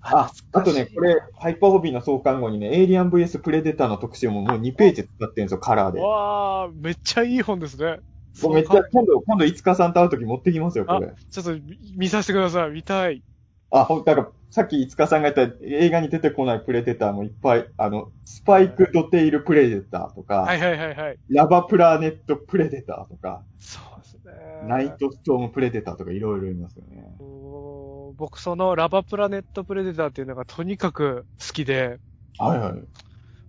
[0.00, 6.00] あ、あとね、これ、ハイパーホビーの創刊号にね、エイリアン VS プレデターの特集ももう2ページ使ってるんですよ、カラーで。
[6.00, 8.00] わー、めっちゃいい本ですね。
[8.42, 11.12] もうめっちゃ、今度、今度、いつかさんと会うとき持ってきますよ、これ。
[11.30, 11.54] ちょっと
[11.98, 12.70] 見させてください。
[12.70, 13.22] 見たい。
[13.70, 21.18] あ、ほん、だから、さっきいつかさんが言った映画に出てこないプレデターもいっぱい、あの、スパイクドテイルプレデターとか、はいはいはいはい。
[21.28, 24.32] ラバプラネットプレデターとか、そうですね。
[24.66, 27.16] ナイトストームプレデターとかいろいろいますよね。
[27.20, 27.79] おー
[28.16, 31.98] 僕そのラバプラネットプレデターっていうのがとにかく好きで、
[32.38, 32.72] はいはい。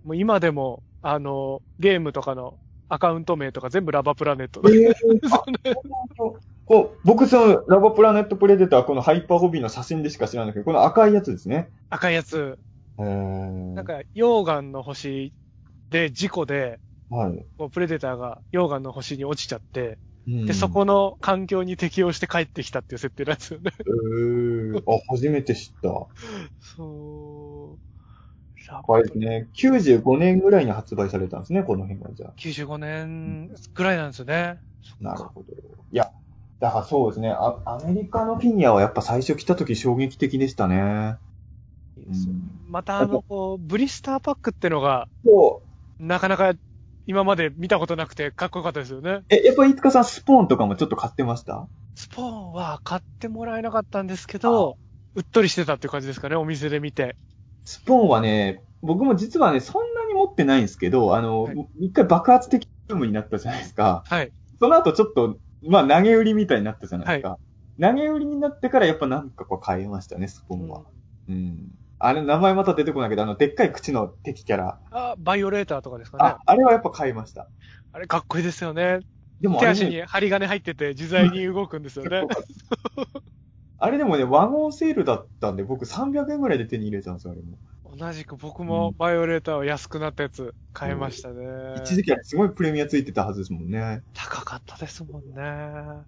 [0.04, 4.88] もう今でも、あの、ゲームとかのアカウント名とか全部ラバプラネットえで。
[4.90, 4.92] ー、
[5.30, 5.44] あ
[6.64, 11.70] こう僕、その、ラバプラネットプレデターはこのハイパーホビーの写真でしか知らないけど、この赤いやつですね。
[11.90, 12.58] 赤いやつ。
[12.98, 13.04] な
[13.82, 15.32] んか、溶岩の星
[15.90, 16.78] で事故で、
[17.10, 17.44] はい。
[17.58, 23.72] もうプレデターが溶岩の星に落ちちゃって、うんで、そこの環境に適応して帰ってきたっていう設定なんですよね。
[23.80, 25.88] えー、あ、初めて知った。
[26.60, 27.92] そう。
[28.72, 29.48] ラこれですね。
[29.54, 34.58] 95年ぐらいに発売されたんですね、この辺がじゃ95年ぐらいなんですよね。
[35.00, 35.04] あ。
[35.04, 35.46] なるほど。
[35.92, 36.10] いや、
[36.60, 37.30] だからそうですね。
[37.30, 41.16] あアメリカのフィギュアはやっぱ最初来た時衝撃的でしたね。
[41.98, 45.62] いいですようんまたあの、こう、ブリスターパックってのが、そ
[45.98, 46.54] なかなか
[47.06, 49.22] 今まで見たことなくてかっこよかったですよね。
[49.28, 51.66] え、やっぱいつかさんスポーンとかもちょっと買ってました？
[51.94, 54.76] スポーンは買ってもらえなかったんですけど、
[55.14, 57.16] うっとりしてたっていう感じですかね、お店で見て。
[57.64, 64.04] スポーンはね、僕も実はね、そんなに持ってないんですけど、あの、はい一回爆発的ブームになったじゃないですか。
[64.06, 64.32] はい。
[64.58, 67.38] その後ちょっと、まあ投げ売りみたいになったじゃないですか。
[67.80, 70.82] 投げ売りになってからやっぱなんかこう買いましたね、スポーンは。
[71.28, 71.72] うん。
[72.04, 74.80] あれ、名前また出てこないけど、あの、でっかい口の敵キャラ。
[74.90, 77.48] あ、バイオレーターとかですかねあ。、あれはやっぱ買いました。
[77.92, 78.98] あれかっこいいですよね。
[79.40, 82.24] でも手足ね、に針金入ってて自在に動くんですよね。
[83.78, 87.58] あれでもね、ワゴンセールだったんで、僕300円ぐらいで手に入れたんですよ、あれも。
[87.96, 91.44] 同じく僕もバイオレーターは安くなったやつ買いましたね。
[91.84, 94.02] 一時期はすごいプレミアついてたはずですもんね。
[94.14, 96.04] 高かったですもんね。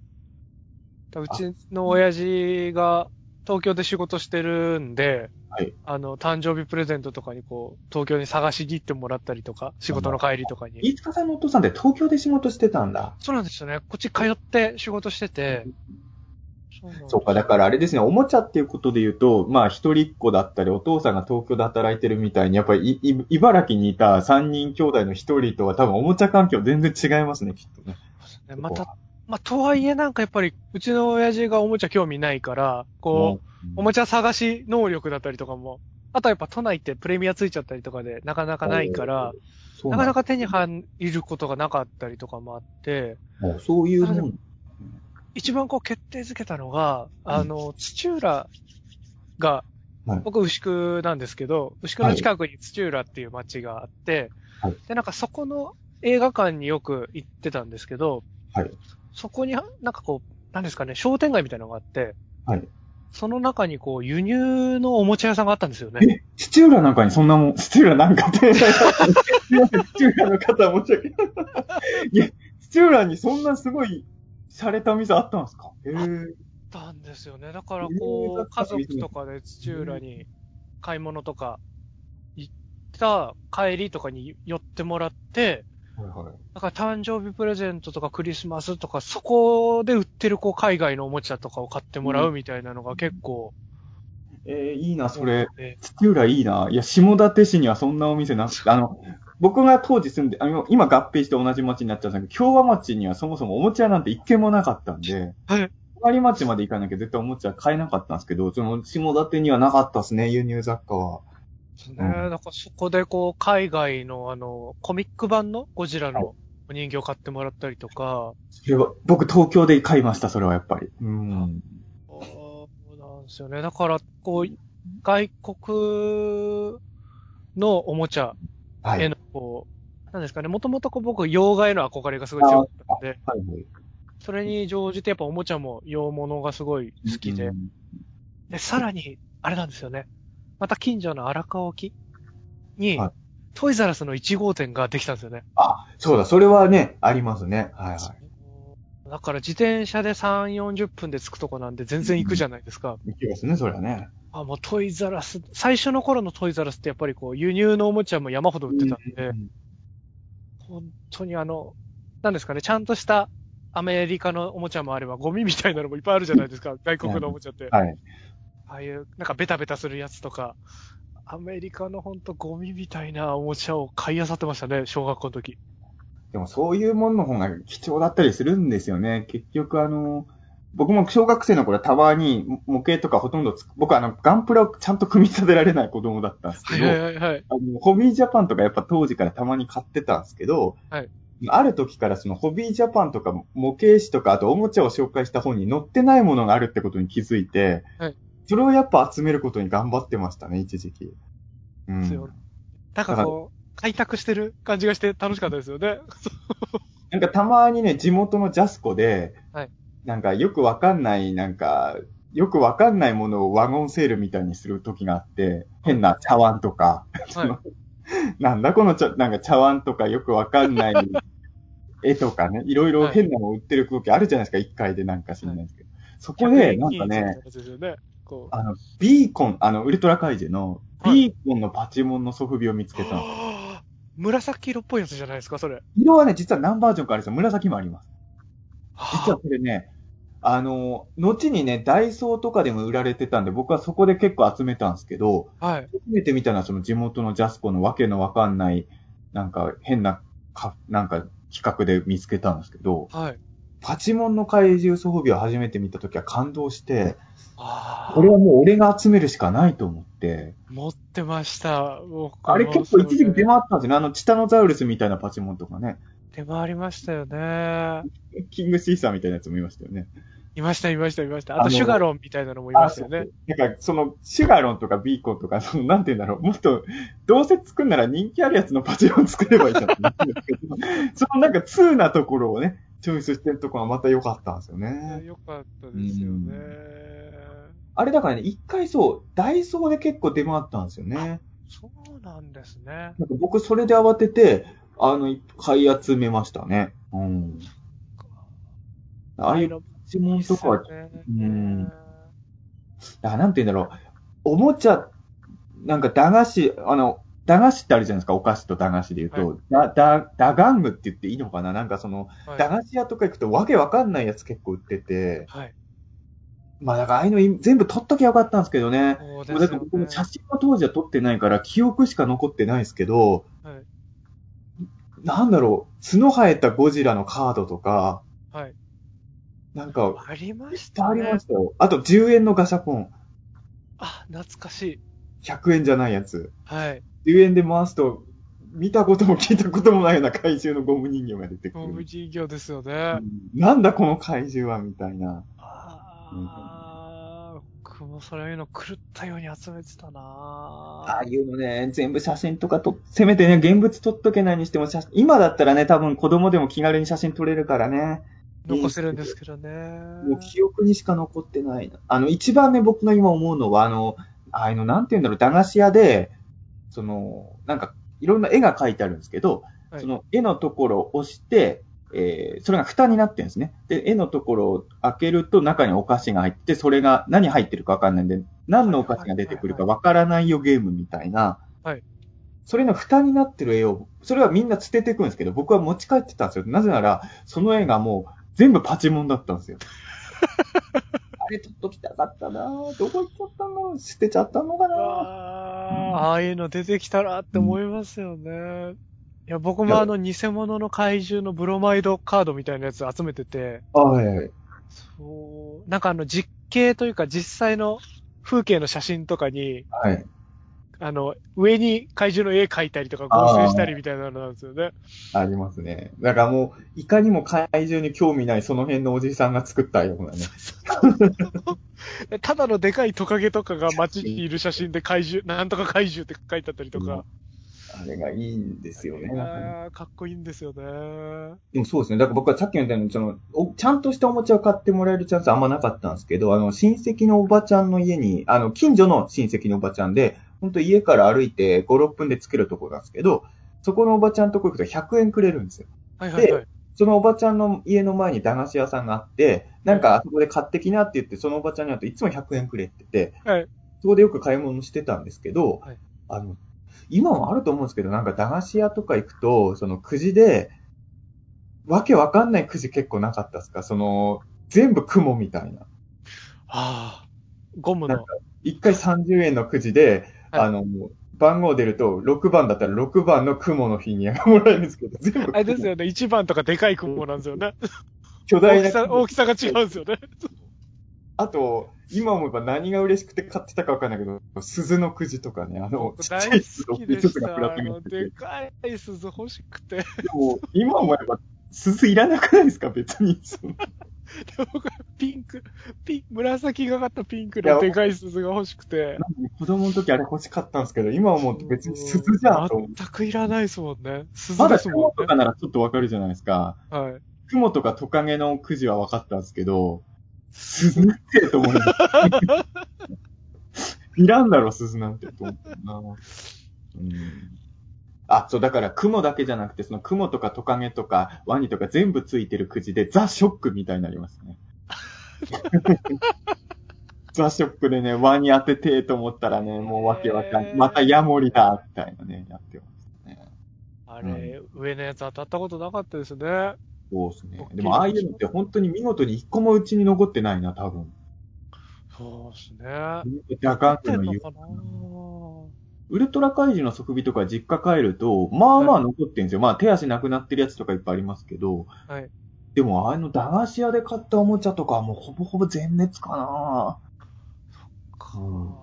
[1.11, 3.09] だうちの親父が
[3.47, 10.81] 東京で仕事してるんで、はいあの、誕生日プレゼントとかにこう、東京に探しに行ってもらったりとか、仕事の帰りとかに。
[10.83, 13.15] 飯塚さんのお父さんって東京で仕事してたんだ。
[13.21, 13.79] そうなんですよね。
[13.81, 15.67] こっち通って仕事してて。
[17.09, 27.97] そうか、だからあれですね、おもちゃっていうことで言うと、まあ一人っ子だったり、お父さんが東京で働いてるみたいに、やっぱりいい茨城にいた三人兄弟の一人とは多分おもちゃ環境全然違いますね、きっとね。
[28.49, 35.81] ねまた、まあ、とはいえなんかやっぱり、うちの親父がおもちゃ興味ないから、こう、おもちゃ探し能力だったりとかも、
[36.13, 39.33] あとはやっぱ都内ってプレミアついちゃったりとかでなかなかないから、
[39.85, 43.17] なかなか手に入ることがなかったりとかもあって、
[43.67, 44.35] そういうもん。
[45.35, 48.49] 一番こう決定づけたのが、あの、土浦
[49.39, 49.65] が
[50.07, 58.71] はい、僕牛久なんですけど、牛久の近くに土浦っていう街があってはい、で、なんかそこの映画館によく行ってたんですけど、はい。
[59.15, 62.69] そこになんかこう、なんですかね、商店街みたいなのがあって、はい。
[63.13, 66.01] その中にこう、輸入のおもちゃ屋さんがあったんですよね。
[66.05, 68.65] え、土浦なんかにそんなもん、土浦なんかって、す
[69.55, 71.05] いません土浦の方申し訳ない。
[72.11, 74.05] いや、土浦にそんなすごい、
[74.51, 75.73] 洒落た店あったんですか？
[75.87, 75.95] へえ。
[75.97, 76.07] あっ
[76.71, 77.53] たんですよね。
[77.53, 80.27] だからえーこう、家族とかで土浦に
[80.81, 81.61] 買い物とか
[82.35, 82.55] 行っ
[82.99, 85.65] た帰りとかに寄ってもらって、
[85.97, 86.35] はいはい。
[86.55, 93.53] だから誕生日プレゼントとかクリスマスとか、そこで売ってるこう海外のおもちゃとかを買ってもらうみたいなのが結構。
[94.47, 95.47] えー、いいな、それ。
[95.59, 96.69] え土浦いいな。
[96.71, 98.99] いや、下館市にはそんなお店なくて、あの、
[99.41, 105.71] 僕が当時住んで、あの、今合併して同じ町になっちゃうんですけど、京和町にはそもそもおもちゃなんて一軒もなかったんで、はい。
[106.01, 111.21] 隣町まで行かなきゃ絶対おもちゃ買えなかったんですけど、その下館にはなかったですね、輸入雑貨は。
[111.77, 111.97] ですね。
[111.97, 116.35] だからそこでこう、海外のあの、コミック版のゴジラの
[116.69, 120.89] お人形買ってもらったりとか、それは、僕東京で買いました、それはやっぱり。
[121.01, 121.61] うん。
[122.09, 123.63] そうなんですよね。
[123.63, 124.57] だから、こう、
[125.03, 126.79] 外国
[127.57, 128.35] のおもちゃ
[128.83, 129.03] はい。
[129.05, 133.67] への、こう、なんですかね、もともとこう僕、洋画への憧れがすごい強かったので、はいはい。
[134.21, 137.69] それに乗じてやっぱおもちゃも洋物がすごい好きで、うん
[138.49, 140.07] で、さらに、あれなんですよね。
[140.59, 141.93] また近所の荒川沖
[142.77, 143.11] に、はい
[143.57, 145.45] トイザラスの1号店ができたんですよね。
[145.55, 147.71] あ、そうだ、それはね、ありますね。
[147.77, 149.09] はいはい。
[149.09, 152.99] だから自転車で3、40分で着くとこなんで全然行くじゃないですか。
[153.07, 154.09] 行きますね、それはね。
[154.33, 159.49] あ、もうトイザラス、最初の頃のトイザラスってやっぱりこう輸入のおもちゃも山ほど売ってたんで、うん
[160.67, 161.75] 本当にあの、
[162.23, 163.29] なんですかね、ちゃんとした
[163.73, 167.69] アメリカのおもちゃもあれば、ゴミみたいなのもいっぱいあるじゃないですか、外国のおもちゃって。
[167.71, 167.99] はい。
[168.67, 170.57] ああいう、なんかベタベタするやつとか、
[171.27, 175.57] アメリカのほんとゴミみたいなおもちゃを買い漁ってましたね、小学校の時。
[176.33, 179.27] でもそういうものの方が貴重だったりするんですよね。
[179.31, 180.27] 結局あの、
[180.75, 187.45] 僕も小学生の頃たまに模型とかほとんどつく、僕あの、ガンプラをちゃんと組み立てられない子供だったんですけど、はいはいはい。
[187.49, 191.09] あの、ホビージャパンとかやっぱ当時からたまに買ってたんですけど、はい
[191.49, 201.15] ある時からそのホビージャパンとか模型誌とかあとおもちゃを紹介した本に載ってないものがあるってことに気づいて、はいそれをやっぱ集めることに頑張ってましたね、一時期。
[201.89, 202.01] うん。
[202.03, 202.29] ですよ
[202.95, 205.99] なんかこう、開拓してる感じがして楽しかったですよね。
[207.11, 209.71] なんかたまにね、地元のジャスコで、はい
[210.05, 211.97] なんかよくわかんない、なんか、
[212.33, 217.59] よくわかんないものをワゴンセールみたいにする時があって、変な茶碗とか、その
[218.39, 220.95] なんだこの茶、なんか茶碗とかよくわかんない
[222.05, 225.91] 絵とかね、いろいろ変なの売ってる時あるじゃないですか、一回でなんか知んないですけど。
[226.19, 227.35] そこで、なんかね、、ね。
[228.35, 228.57] こう。
[228.57, 233.17] あの、ビーコン、あの、ウルトラカイジェの、はいビーコンのパチモンのソフビを見つけたの。
[233.17, 233.85] はあ
[234.17, 235.83] 紫色っぽいやつじゃないですか、それ。
[235.97, 237.33] 色はね、実は何バージョンかあるんですよ。
[237.35, 238.09] 紫もあります。
[239.13, 239.89] 実ははこれね、
[240.41, 245.91] あの、後にね、ダイソーとかでも売られてたんで、僕はそこで結構集めたんですけど、あはい。
[245.93, 248.89] 初めて見たのはその地元のジャスコのわけのわかんない、
[249.33, 250.23] なんか変な、
[250.53, 253.39] か、なんか企画で見つけたんですけど、はい。
[253.85, 257.17] パチモンの怪獣装備を初めて見たときは感動して、
[257.59, 262.01] あこれはもう俺が集めるしかないと思って、持ってました。
[262.43, 263.97] あれ結構一時期出回ったんですよね。
[263.97, 265.99] あの、チタノザウルスみたいなパチモンとかね。
[266.33, 268.03] で出回りましたよね。
[268.51, 270.07] キングシーサーみたいなやつもいましたよね。
[270.57, 271.61] いました、いました、いました。
[271.61, 273.27] あと、シュガロンみたいなのもいましたよね。
[273.49, 276.85] なんか、その、シュガロンとかビーコンとか、その、なんて言うんだろう、もっと、
[277.27, 279.89] どうせ作るなら人気あるやつのパチモン作ればいいじゃん。
[281.15, 285.23] そのなんか、通なところをね、チョイスしてるところがまた良かったんですよね。
[285.27, 286.55] よかったですよね。
[287.95, 291.43] あれだからね、一回そう、ダイソーで結構出回ったんですよね。
[291.69, 292.85] そうなんですね。
[292.87, 294.65] なんか僕それで慌てて、
[294.99, 296.95] あの、買い集めましたね。
[297.13, 297.59] うん。
[299.37, 301.93] ああいうのパチモンとかは、ねうん
[303.21, 303.91] らなんて言うんだろ
[304.47, 305.11] う、おもちゃ、
[305.85, 311.73] なんか駄菓子、あの、駄菓子ってあるじゃないですか、お菓子と駄菓子で言うと、だ、だ、駄玩具って言っていいのかな？
[311.73, 315.75] なんかその、はい駄菓子屋とか行くとわけわかんないやつ結構売ってて、はい。
[316.81, 319.17] まあだからああいうのい全部撮っときゃよかったんですけどね。
[319.21, 323.85] そうもうですよねだって僕も写真は当時は撮ってないから、記憶しか残ってないですけど、はい
[325.23, 328.75] なんだろう、角生えたゴジラのカードとか、はい。
[329.73, 331.23] なんか、ありましたね。
[331.23, 331.73] ありましたよ。
[331.79, 333.11] あと10円のガシャポン。
[333.99, 335.01] あ、懐かしい。
[335.45, 336.51] 100円じゃないやつ。
[336.65, 337.03] はい。
[337.27, 338.25] 10円で回すと、
[338.73, 342.05] 見たことも聞いたこともないような怪獣のゴム人形が出てくゴムる。
[342.05, 343.19] 人形ですよね。
[343.55, 345.45] うんなんだこの怪獣は、みたいな。
[345.59, 358.23] ああ、僕もそれいうの狂ったように集めてたなああいうのね、全部写真とかと、せめてね、現物撮っとけないにしても写真、今だったらね、多分子供でも気軽に写真撮れるからね。
[358.67, 359.69] 残せるんですけどね。
[360.27, 361.99] もう記憶にしか残ってないな。
[362.09, 364.17] あの、一番ね、僕が今思うのは、あの、
[364.63, 366.31] あの、なんて言うんだろう、駄菓子屋で、
[366.91, 373.73] その、なんか、いろんな絵が描いてあるんですけど、はいその絵のところを押して、えー、それが蓋になってるんですね。
[373.89, 381.59] で、絵のところを開けると中にお菓子が入って、それが何入ってるかわかんないんで、何のお菓子が出てくるかわからないよゲームみたいな。
[381.83, 382.03] はい。
[382.65, 386.65] それの蓋になってる絵を、それはみんな捨てていくんですけど、僕は持ち帰ってたんですよ。
[386.67, 389.79] なぜなら、その絵がもう全部パチモンだったんですよ。
[391.47, 392.99] あれ撮っときたかったなぁ。
[392.99, 394.99] どこ行っちゃったんだろう捨てちゃったのかなぁ？
[394.99, 398.95] ああ、ああいうの出てきたらって思いますよね。
[399.47, 404.51] いや、僕もあの偽物の怪獣のブロマイドカードみたいなやつ集めてて、はいはい。
[404.89, 407.99] そう、なんかあの実景というか実際の
[408.43, 410.27] 風景の写真とかに、はい。
[410.99, 414.93] あの、上に怪獣の絵描いたりとか合成したりみたいなのなんですよね。
[415.33, 416.13] ありますね。
[416.21, 420.39] だからもう、いかにも怪獣に興味ないその辺のおじさんが作ったようなね。
[422.43, 427.25] ただのでかいトカゲとかが街にいる写真で怪獣、なんとか怪獣って書いてあったりとか。
[428.01, 429.29] あれがいいんですよね。
[429.93, 430.83] かっこいいんですよね。
[431.73, 432.19] でもそうですね。
[432.19, 443.45] だから僕はさっき言ったように、その、おちゃんとしたおもちゃを買ってもらえるチャンスあんまなかったんですけど、あの、親戚のおばちゃんの家に、あの、近所の親戚のおばちゃんで、本当家から歩いて5、6分で着けるところなんですけど、
[443.83, 445.89] そこのおばちゃんとこ行くと100円くれるんですよ。
[446.19, 446.65] はいはいはい。
[446.97, 453.69] そのおばちゃんの家の前に駄菓子屋さんがあって、なんかあそこで買ってきなって言って、そのおばちゃんに会うといつも100円くれってて、はい
[454.01, 455.99] そこでよく買い物してたんですけど、はい
[456.29, 456.57] あの、
[457.09, 460.71] 今もあると思うんですけど、なんか駄菓子屋とか行くと、そのくじで、
[461.87, 463.83] わけわかんないくじ結構なかったですか？
[463.83, 465.87] その、全部雲みたいな。
[466.69, 467.29] ああ、
[467.81, 468.25] ゴムの。
[468.63, 470.85] 一回30円のくじで、はいあの、
[471.35, 477.75] 番号出ると、6番だったら6番の雲の日にもらえるんですけど、 全部あれですよね、1番とかでかい雲なんですよね。
[478.47, 480.19] 巨大な大きさ、大きさが違うんですよね。
[481.37, 489.97] あと、今思えば何が嬉しくて買ってたかわかんないけど、鈴のくじとかね、あの、ちっちゃ大い鈴大きがプラスになの、っててでかい鈴欲しくて。
[489.97, 491.41] ででも、今思えば、
[491.73, 492.91] 鈴いらなくないですか？
[492.91, 493.41] 別に。
[494.73, 495.63] 僕ピンク、
[496.05, 499.19] ピン、紫がかったピンクのでかい鈴が欲しくて。
[499.59, 502.89] 子供の時あれ欲しかったんですけど、今思うと別に鈴じゃんと思う。
[502.95, 504.27] 全くいらないですもんね。
[504.35, 504.79] 鈴まだ。
[504.79, 506.77] 雲とかならちょっとわかるじゃないですか。
[506.91, 507.15] はい。
[507.49, 510.03] 雲とかトカゲのくじは分かったんですけど、
[510.51, 511.75] 鈴ってと思う。
[514.17, 516.01] いらんだろ、鈴なんてと思ったな。
[516.97, 517.64] うん。
[518.27, 524.59] あ、そう、だから雲だけじゃなくて、その雲とかトカゲとかワニとか全部ついてるくじでザ・ショックみたいになりますね。
[527.35, 530.75] ザ・ショックでね、ワニ当ててと思ったらね、もうわけわかんない。
[530.75, 533.53] またヤモリだ、みたいなね、やってましたね。
[534.07, 536.75] あれ、上のやつ当たったことなかったですね。
[537.11, 541.13] そうですねでもああいうのって本当に見事に一個もうちに残ってないな、多分。
[542.17, 543.59] そうですね。
[543.61, 544.41] ダガンってんの言う
[546.11, 549.61] ウルトラ怪獣の側尾とか実家帰ると、まあまあ残ってるんですよ。
[549.61, 552.31] まあ手足なくなってるやつとかいっぱいありますけど、はい。
[552.75, 556.99] でも、あの、駄菓子屋で買ったおもちゃとかはもうほぼほぼ全滅かな
[558.37, 558.75] うん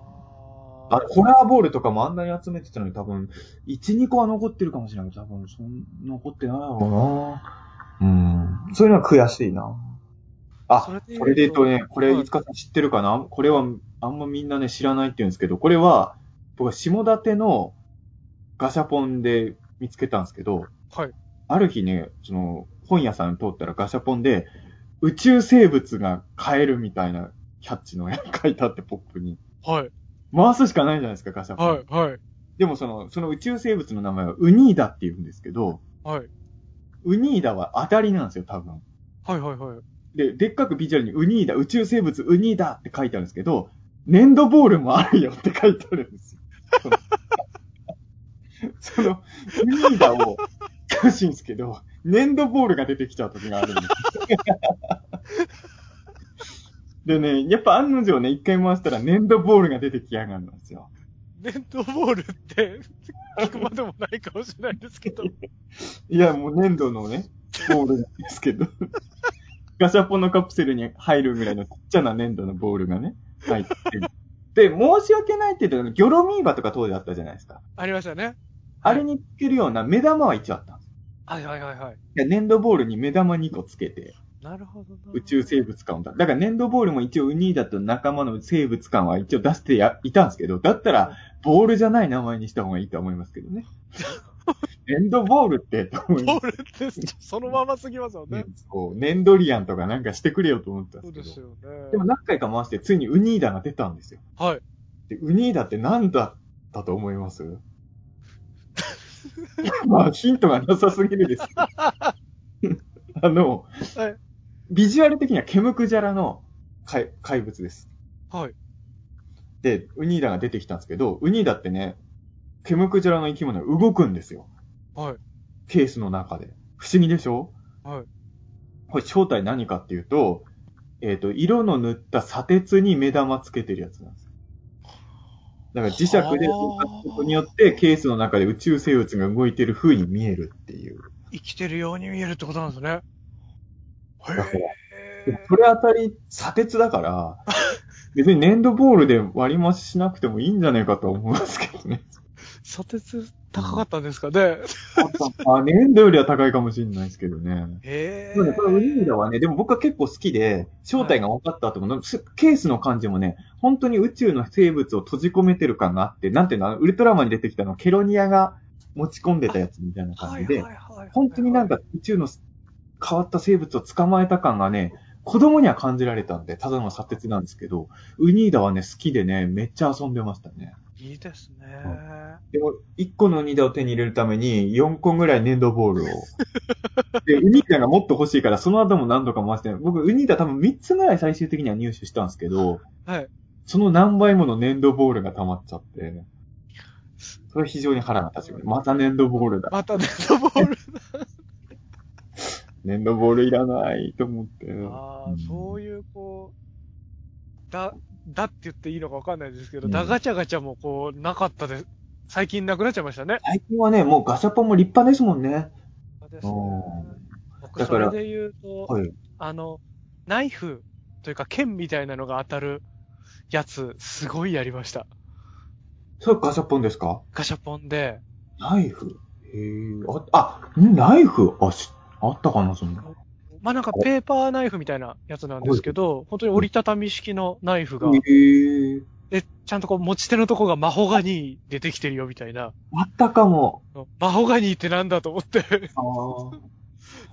[0.90, 3.28] あれ、ホラーボールとかもあんなに集めてたのに多分、
[3.66, 7.40] 1、2個は残ってるかもしれないけど、多分、そん残ってないだろ
[8.00, 8.74] うなうん。
[8.74, 9.74] そういうのは悔しいな。
[10.68, 13.26] あ、そそれで言うとね、これ、はいいつかさん知ってるかな？
[13.30, 13.64] これは、
[14.00, 16.16] あんまみんなね、知らないって言うんですけど、これは、
[16.62, 17.74] 僕は下館の
[18.56, 21.10] ガシャポンで見つけたんですけど、はい。
[21.48, 24.46] ある日ね、その、本屋さん通ったらガシャポンで、
[25.00, 29.38] 宇宙生物が買えるみたいなキャッチの絵が書いてあって、ポップに。
[29.64, 29.90] はい。
[30.34, 31.66] 回すしかないじゃないですか、ガシャポン。
[31.66, 31.84] はい。
[31.88, 32.18] はい。
[32.58, 36.28] でもその、その宇宙生物の名前はウニーダって言うんですけど、はい。
[37.02, 38.80] ウニーダは当たりなんですよ、多分。
[39.24, 39.40] はい。
[39.40, 39.56] はい。
[39.56, 39.80] はい。
[40.14, 43.70] で、でっかくビジュアルにウニーダ、宇宙生物ウニーダって書いてあるんですけど、
[44.06, 46.41] 粘土ボールもあるよって書いてあるんですよ。
[46.80, 46.98] その、
[48.80, 49.22] その
[49.62, 50.36] ウニーダを
[51.02, 53.88] 欲しいんですけど、粘土ボールが出てきちゃう時があるんです
[57.04, 60.88] でね、やっぱ案の定ね、一回回したら粘土ボールが出てきやがるんですよ。
[61.40, 62.80] ネットボールって、
[63.40, 65.24] 聞くまでもないかもしれないですけど。
[65.24, 67.26] いや、もう粘土のね、
[67.68, 68.66] ボールなんですけど。
[69.78, 74.08] ガシャポンのカプセルに入るぐらいのちっちゃな粘土のボールがね、入ってる。
[74.54, 77.60] で、申し訳ないって言うと、ギョロミーバとか当時あったじゃないですか。
[77.76, 78.36] ありましたね。
[78.82, 80.90] あれにつけるような目玉は一応あったんですよ。
[81.26, 81.96] はいはいはいはい。
[82.14, 85.12] で粘土ボールに目玉2個つけて、なるほどな。
[85.12, 93.68] 宇宙生物感を出だから粘土ボールも一応ウニーダと仲間の生物感は一応出してやいたんですけど、だったら、ボールじゃない名前にした方がいいと思いますけどね。
[94.86, 98.44] 粘土ボールって、と思いますボールって、そのまますぎますよねね。
[98.70, 101.72] そう、粘土リアンとかなんかしてくれよと思ったんそうですですけど。
[101.72, 101.90] よね。
[101.92, 104.20] でも何回か回して、ついにウニーダが出たんですよ。
[104.36, 104.60] はい。
[105.08, 106.36] で、ウニーダって何だっ
[106.72, 107.58] たと思います？
[109.86, 111.62] まあ、ヒントがなさすぎるですけど。
[113.22, 113.66] あの、
[113.96, 114.16] はい
[114.70, 116.42] ビジュアル的にはケムクジャラの
[116.86, 117.90] 怪怪物です。
[118.30, 118.54] はい。
[119.60, 121.96] で、ウニーダが出てきたんですけど、ウニーダってね、
[122.64, 124.48] ケムクジャラの生き物は動くんですよ。
[124.94, 125.16] はい。
[125.68, 126.50] ケースの中で。
[126.76, 127.52] 不思議でしょ？
[127.82, 128.04] はい。
[128.88, 130.44] これ正体何かっていうと、
[131.00, 134.32] えっ、と、色の塗った砂鉄に目玉つけてるやつなんですよ。
[135.74, 141.00] だから磁石で動かすことによって、ケースの中で宇宙生物が動いてる風に見えるっていう。
[141.32, 142.90] 生きてるように見えるってことなんですね。
[142.90, 144.58] へだから
[145.26, 145.44] え。
[145.48, 147.38] それあたり砂鉄だから、
[148.14, 152.02] 別に粘土ボールで割り増ししなくてもいいんじゃないかと思いますけどね。
[152.62, 154.58] 砂鉄高かったんですかね。
[155.46, 157.66] あ粘土よりは高いかもしれないですけどね。
[157.82, 158.34] へえ。
[158.34, 168.56] でもね、このウニーダはね、でも僕は結構好きで、正体が分かった後も、すケースの感じもね、本当に宇宙の生物を閉じ込めてる感があって、なんていうの、ウルトラマンに出てきたの、ケロニアが
[168.94, 172.28] 持ち込んでたやつみたいな感じで、はいはいはいはい本当になんか宇宙の
[173.06, 174.92] 変わった生物を捕まえた感がね、
[175.24, 177.88] 子供には感じられたんで、ただの砂鉄なんですけど、
[178.18, 180.74] ウニーダはね、好きでね、めっちゃ遊んでましたね。
[181.02, 181.66] いいですね。
[182.52, 186.06] でも、1個のウニーダを手に入れるために、4個ぐらい粘土ボールを。
[187.26, 193.26] で、ウニーダがもっと欲しいから、その後も何度か回して、僕、ウニーダ多分3つぐらい最終的には入手したんですけど、はい。
[193.66, 196.22] その何倍もの粘土ボールが溜まっちゃって、
[197.48, 198.64] それ非常に腹が立ちます。
[198.64, 199.70] また粘土ボールだ。
[199.72, 200.76] またネットボール。
[202.84, 204.72] 粘土ボールいらないと思って。
[204.88, 207.94] ああうん、そういう、こう、だ、
[208.28, 211.86] だって言っていいのかわかんないですけど、うんだガチャガチャもこう、なかったです。
[212.28, 213.38] 最近なくなっちゃいましたね。
[213.44, 215.70] 最近はね、もうガシャポンも立派ですもんね。
[216.20, 217.22] そうですねうん
[217.60, 219.12] 僕、それで言うと、はい。
[219.38, 219.80] あの、
[220.26, 220.82] ナイフ
[221.22, 222.82] というか剣みたいなのが当たる
[223.50, 225.06] やつ、すごいやりました。
[226.20, 227.22] それガシャポンですか？
[227.34, 228.20] ガシャポンで、
[228.58, 229.20] ナイフ？
[229.52, 229.62] へえ。
[230.32, 230.94] あ、あ、ん？
[230.94, 231.56] ナイフ？
[231.60, 233.02] あ、し、あったかな、そんな。
[233.62, 239.00] まあなんかペーパーナイフみたいなやつなんですけど、本当に折りたたみ式のナイフが、へえ。
[239.30, 242.72] で、ちゃんとこう持ち手のとこがマホガニーでできてるよみたいな。
[242.94, 243.82] あったかも。
[244.18, 245.60] マホガニーってなんだと思って。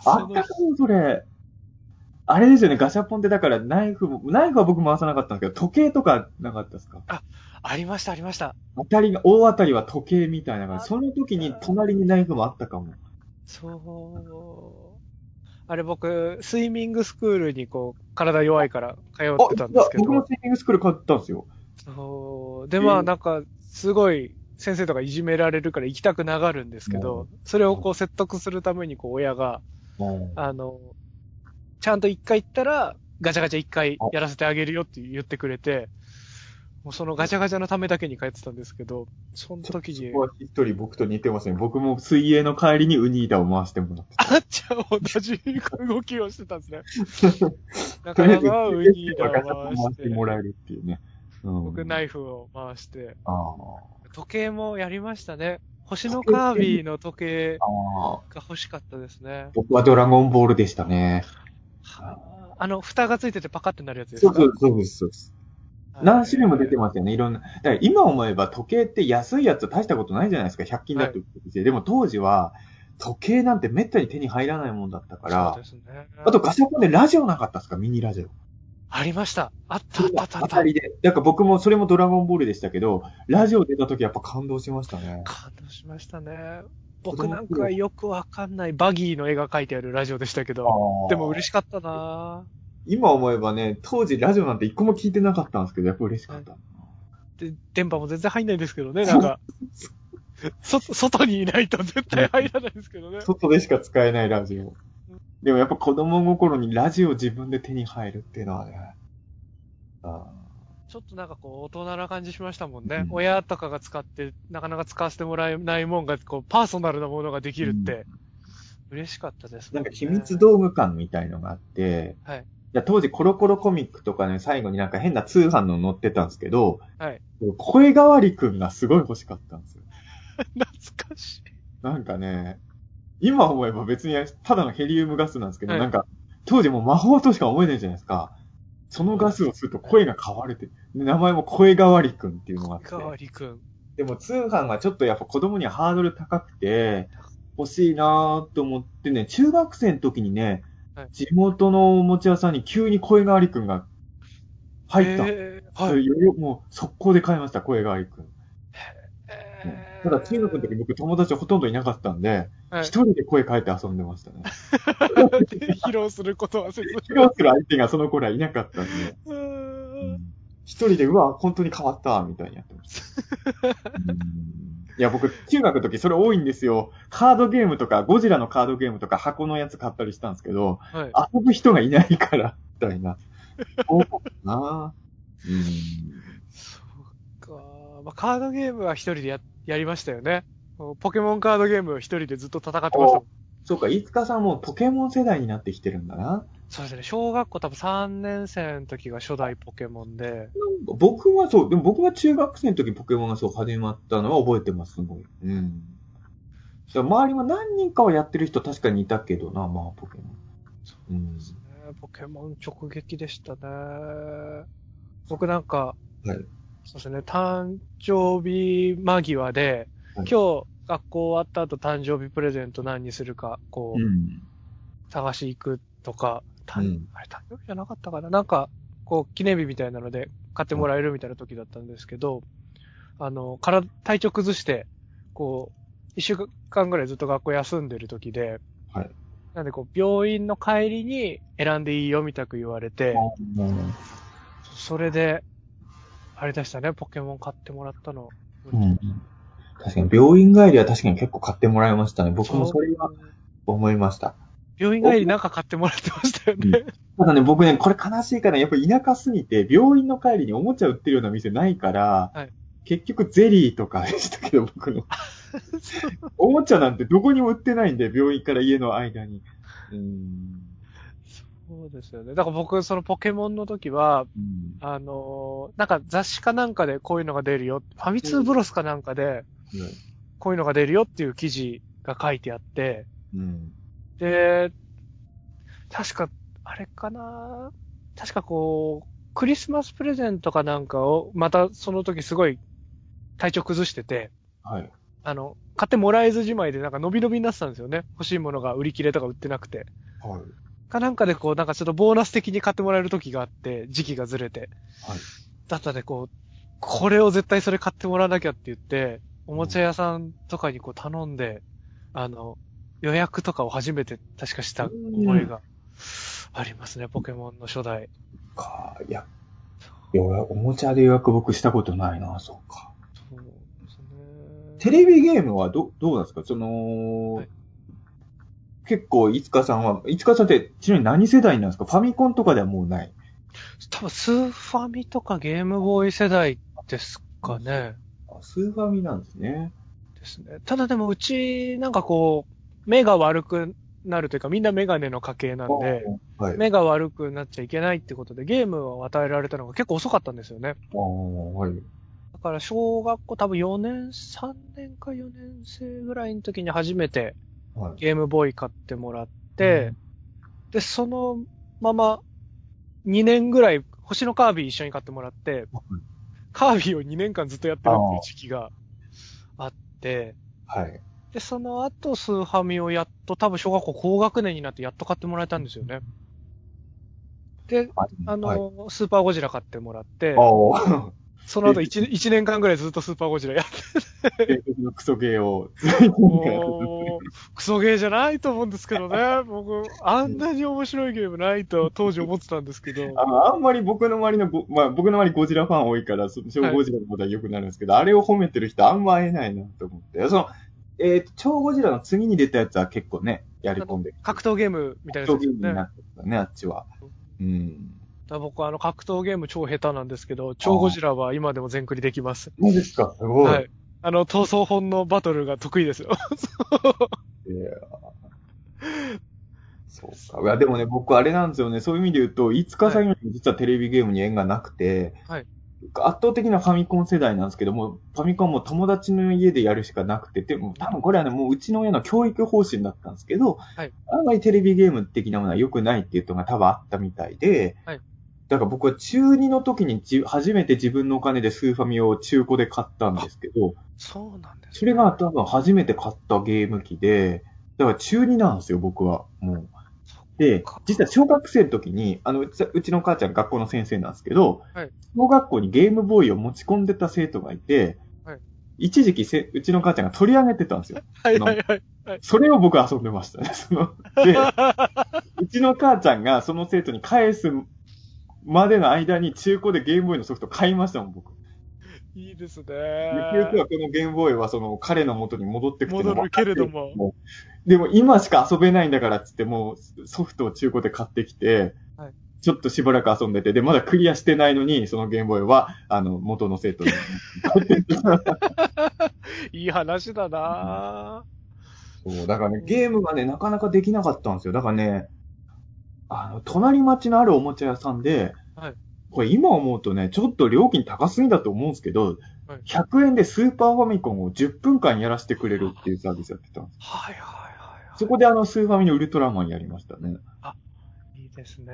[0.06, 0.20] ああ。
[0.22, 1.26] あったかも、それ。
[2.32, 7.02] あれですよね、ガシャポンってだからナイフも、ナイフは僕回さなかったんですけど、時計とかなかったですか？
[7.64, 8.56] ありました、ありました。
[8.78, 10.86] 当たりが、大当たりは時計みたいな感あじ。
[10.86, 12.94] その時に隣にナイフもあったかも。
[13.48, 14.89] そう。
[15.72, 20.26] あれ僕、スイミングスクールにこう、体弱いから通ってたんですけ僕もど。
[20.26, 21.46] スイミングスクール買ったんですよ。
[21.78, 22.70] そう。
[22.70, 29.62] で、まあなんか、すごい、先生とかいじめられるから行きたくながるんですけど、それをこう説得するためにこう親が、
[30.36, 30.80] あの、
[31.82, 35.90] ちゃんと一回行ったら、ガチャガチャ一回やらせてあげるよって言ってくれて、
[36.84, 41.56] もうそのガチャガチャのためだけに帰ってたんですけど、その時にそこ、は一人僕と似てますね。
[41.56, 44.16] 僕も水泳の帰りにウニーダを回してもらって。
[44.18, 45.42] あっちゃん同じ
[45.88, 46.82] 動きをしてたんですね。
[48.06, 51.02] なかなかウニーダを回し回してて、もらえるっていうね。
[51.44, 53.32] うん、僕ナイフを回して、あ
[54.14, 55.60] 時計もやりましたね。
[55.84, 59.50] 星のカービィの時計が欲しかったですね。
[59.54, 61.24] 僕はドラゴンボールでしたね。
[62.58, 64.34] あの、蓋がついててパカってなるやつですか？
[64.34, 65.34] そうそうそうです。
[66.04, 67.40] 何種類も出てますよね、いろんな。
[67.40, 71.64] だから今思えば時計って安いやつ大したことないじゃないですか、100均だって売ってて。
[71.64, 72.54] でも当時は、
[72.98, 75.82] 時計なんてめったに手に入らないもんだったからそう、ですね。
[76.26, 78.28] あとガシャポンでラジオなかったですか、ミニラジオ。
[78.92, 79.52] ありました。
[79.68, 80.92] あったあったあったあたたりで。
[81.04, 85.22] だから僕もそれもドラゴンボールでしたけど、ラジオ出た時やっぱ感動しましたね。
[85.26, 86.62] 感動しましたね。
[87.04, 92.44] 僕なんかよくわかんないバギーの絵が描いてあるラジオでしたけど、でも嬉しかったな
[92.90, 96.58] 今思えばね、当時ラジオなんて一個も聞いてなかったんですけど、やっぱ嬉しかった。
[97.38, 99.40] で、電波も全然入んないんですけどね、なんか。
[100.64, 103.22] そ、 外にいないと絶対入らないんですけどね。
[103.22, 104.74] 外でしか使えないラジオ。
[105.44, 108.96] でもやっぱ子供心にラジオ自分で手に入るっていうのはね。
[110.02, 110.26] あ
[110.88, 113.04] ちょっとなんかこう、大人な感じしましたもんね。
[113.06, 118.08] うん親とかが使って、なかなか使わせてもらえないもんが、こう、パーソナルなものができるって、
[118.90, 127.22] 嬉しかったですもね、ーなんか秘密道具館みたいのがあって、はいいや当時コロコロコミックとかね、最後になんか変な通販の載ってたんですけど、はい。
[127.58, 129.84] 声変わりくんがすごい欲しかったんですよ。
[130.54, 130.66] 懐
[131.10, 131.42] かしい。
[131.82, 132.60] なんかね、
[133.20, 134.14] 今思えば別に
[134.44, 136.06] ただのヘリウムガスなんですけど、はいなんか、
[136.46, 138.34] 当時もう魔法としか思えないじゃないですか。
[138.90, 140.68] そのガスを吸うと声が変わるって。
[140.96, 142.88] で名前も声変わりくんっていうのがあって。
[142.88, 143.60] かわりくん。
[143.98, 147.10] でも通販はちょっとやっぱ子供にはハードル高くて、
[147.58, 150.64] 欲しいなーと思ってね、中学生の時にね、
[150.96, 153.86] はい地元のおもちゃ屋さんに急に声変わりくんが
[154.88, 155.28] 入った。
[155.28, 156.10] えーはい。
[156.38, 158.26] もう速攻で買いました、声変わりくん。
[159.30, 164.44] えーただ中学の時僕友達ほとんどいなかったんで、はい一人で声変えて遊んでましたね。
[165.50, 166.88] で披露することはせず。
[166.88, 168.92] 披露する相手がその頃はいなかったんで、
[169.26, 170.20] うーん
[170.66, 173.70] 一人で、うわ、本当に変わった、みたいにやってました。
[175.00, 176.92] うんいや、僕、中学の時それ多いんですよ。
[177.10, 181.14] カードゲームとか、ゴジラのカードゲームとか箱のやつ買ったりしたんですけど、はい。
[181.34, 183.18] 遊ぶ人がいないから、みたいな。
[183.88, 184.94] そうかな
[185.46, 186.44] うん。
[186.50, 187.54] そうか。
[188.04, 190.44] まあ、カードゲームは一人でや、やりましたよね。
[191.00, 193.22] ポケモンカードゲームを一人でずっと戦ってました。
[193.64, 196.46] そうか、飯塚さんもポケモン世代になってきてるんだな。
[196.70, 197.04] そうですね。
[197.04, 200.50] 小学校多分3年生の時が初代ポケモンで、
[200.86, 205.24] 僕はそう、でも僕が中学生の時ポケモンがそう始まったのは覚えてます、すごい。
[205.44, 205.82] うん。
[206.94, 210.40] 周りは何人かはやってる人確かにいたけどな、まあ、ポケモン。
[211.12, 211.38] うん。
[211.38, 211.44] ね
[212.02, 214.66] ポケモン直撃でしたね。
[215.28, 216.38] 僕なんか、はい
[216.84, 224.42] そうですね、誕生日間際で、はい今日学校終わった後誕生日プレゼント何にするか、こう、うん。
[225.12, 228.30] 探し行くとか、たうんあれ誕生日じゃなかったかな？
[228.30, 228.70] なんか、
[229.04, 232.44] こう、記念日みたいなので買ってもらえるみたいな時だったんですけど、
[233.18, 234.86] あの、体、体調崩して、
[235.34, 235.76] こう、
[236.16, 236.38] 一週
[236.70, 238.60] 間ぐらいずっと学校休んでる時で、
[238.94, 239.10] はい
[239.56, 243.16] なんでこう、病院の帰りに選んでいいよみたく言われて、
[243.58, 243.94] うん
[244.78, 245.44] それで、
[246.36, 248.30] あれでしたね、ポケモン買ってもらったの。
[248.72, 248.98] うん
[249.82, 252.32] 確かに、病院帰りは確かに結構買ってもらいましたね。
[252.32, 253.10] 僕もそれは
[253.66, 254.36] 思いました。
[254.80, 256.86] 病院帰りなんか買ってもらってましたよね。
[257.18, 262.50] ただね、僕ね、これ悲しいから、やっぱ田舎すぎて、病院の帰りにおもちゃ売ってるような店ないから、はい
[262.86, 265.06] 結局ゼリーとかでしたけど、僕の。
[266.40, 269.44] おもちゃなんてどこにも売ってないんで、病院から家の間に。
[269.92, 270.62] うん。
[271.68, 272.34] そうですよね。
[272.34, 277.84] だから僕、そのポケモンの時は、うんあのーなんか雑誌かなんかでこういうのが出るよ。
[277.96, 279.44] ファミ通ブロスかなんかで、
[280.40, 283.06] こういうのが出るよっていう記事が書いてあって、
[283.36, 283.72] うん。
[284.20, 284.72] で、
[285.90, 286.30] 確か、
[286.64, 287.72] あれかな？
[288.16, 292.60] 確かこう、クリスマスプレゼントかなんかを、またその時すごい
[293.38, 294.32] 体調崩してて、
[294.64, 294.92] はい。
[295.24, 298.06] あの、買ってもらえずじまいでなんか伸び伸びになってたんですよね。
[298.16, 299.88] 欲しいものが売り切れとか売ってなくて。
[300.22, 300.42] はい。
[300.90, 304.70] かなんかでこう、なんかちょっとボーナス的に買ってもらえる時があって、時期がずれて。
[305.08, 305.20] はい。
[305.68, 306.30] だったでこう、
[306.80, 311.64] これを絶対それ買ってもらわなきゃって言って、おもちゃ屋さんとかにこう頼んで、
[312.14, 312.58] あの、
[313.02, 315.62] 予約とかを初めて確かした思いが
[316.54, 318.10] ありますね、ポケモンの初代。
[318.56, 319.26] か、いや、
[320.14, 322.92] いやおもちゃで予約僕したことないな、そうか。
[323.30, 324.78] そうですね。
[324.80, 326.44] テレビゲームはど、どうなんですか？
[326.46, 327.50] その、はい
[328.88, 331.86] 結構、いつかさんは、いつかさんって、ちなみに何世代なんですか？
[331.86, 333.14] ファミコンとかではもうない。
[333.92, 337.98] 多分スーファミとかゲームボーイ世代ですかね。
[338.28, 339.74] あスーファミなんですね。
[340.20, 340.58] ですね。
[340.66, 342.54] ただでもうち、なんかこう、
[342.90, 343.76] 目が悪く
[344.06, 346.04] なるというか、みんなメガネの家系なんで、
[346.38, 346.58] はい。
[346.58, 350.76] 目が悪くなっちゃいけないってことで、ゲームを与えられたのが結構遅かったんですよね。
[350.92, 351.84] はい。
[352.34, 357.36] だから小学校多分4年、3年か4年生ぐらいの時に初めて
[357.74, 358.00] はい。
[358.00, 359.94] ゲームボーイ買ってもらって、
[360.72, 361.46] で、その
[361.82, 362.22] まま
[363.06, 365.68] 2年ぐらい星のカービィ一緒に買ってもらって、
[366.54, 368.72] カービィを2年間ずっとやってるっていう時期が
[369.58, 370.38] あって、
[370.68, 371.04] はい。
[371.34, 376.00] で、その後スーファミをやっと多分小学校高学年になってやっと買ってもらえたんですよね。
[377.68, 377.90] で、
[378.26, 378.56] あの、は
[378.88, 380.36] い、スーパーゴジラ買ってもらって、
[381.46, 385.70] その後 1, 一年間ぐらいずっとスーパーゴジラやって伝説のクソゲーを。
[387.56, 389.18] クソゲーじゃないと思うんですけどね。
[389.48, 393.04] 僕、あんなに面白いゲームないと当時思ってたんですけど。
[393.16, 400.28] あの、あんまり僕の周りのご、まあ僕の周りゴジラファン多いから、そ超ゴジラのことは良くなるんですけど、あれを褒めてる人あんま会えないなと思って。
[400.28, 400.48] その、
[401.00, 404.16] えっ、と、超ゴジラの次に出たやつは結構ね、やり込んでる。
[404.22, 405.60] 格闘ゲームみたいな超やつですよね。
[405.62, 406.86] ゲームになってたね、あっちは。
[407.40, 407.78] うん。
[408.28, 412.52] だ僕、あの、格闘ゲーム超下手なんですけど、超ゴジラは今でも全クリできます。
[412.60, 413.48] そうですか、すごい。
[413.48, 413.70] はい。
[414.02, 416.10] あの、闘争本のバトルが得意ですよ。
[417.48, 417.72] いや
[419.88, 420.42] そうか。
[420.42, 421.82] いや、でもね、僕あれなんですよね。
[421.82, 425.48] そういう意味で言うと、いつかさんよりも実はテレビゲームに縁がなくて、はい
[425.96, 438.02] 圧倒的なファミコン世代なんですけども、ファミコンも友達の家でやるしかなくて、でも多分これはね、もううちの親の教育方針だったんですけど、はいあんまりテレビゲーム的なものは良くないっていうのが多分あったみたいで、はい
[438.50, 447.44] だから僕は中2の時にじ初めて自分のお金でスーファミを中古で買ったんですけど、そうなんです、それが多分初めて買ったゲーム機で、
[447.78, 449.26] だから中2なんですよ、僕は。
[449.40, 449.70] もう。
[450.40, 458.40] でか、実は小学生の時に、あの、うちうちの母ちゃん学校の先生なんですけど、はい小学校にゲームボーイを持ち込んでた生徒がいて、はい
[458.78, 461.02] 一時期せ、うちの母ちゃんが取り上げてたんですよ。
[461.22, 461.82] はいはいはい。
[462.22, 463.52] それを僕遊んでましたね。
[463.54, 464.38] そので、
[465.42, 467.52] うちの母ちゃんがその生徒に返す
[468.46, 471.34] までの間に中古でゲームボーイのソフト買いましたもん、僕。
[472.16, 472.66] いいですね。
[473.34, 477.14] ゆくゆくはこのゲームボーイはその彼の元に戻ってくて戻るけれども。
[477.66, 486.92] でも今しか遊べないんだからっつってもうソフトを中古で買ってきて、はいちょっとしばらく遊んでて、で、まだクリアしてないのに、そのゲームボーイは、あの、元の生徒に。
[489.52, 491.26] いい話だな
[492.06, 494.54] そう、だからね、ゲームがね、なかなかできなかったんですよ。
[494.54, 495.10] だからね、
[496.08, 498.74] あの、隣町のあるおもちゃ屋さんで、はい
[499.12, 506.78] これ今思うとね、ちょっと料金高すぎだと思うんですけど、はい100円でスーパーファミコンを10分間やらせてくれるっていうサービスやってたんです。
[506.82, 507.98] はいはいはいはい。
[508.00, 510.18] そこであの、スーファミのウルトラマンやりましたね。
[511.16, 511.74] いいですね。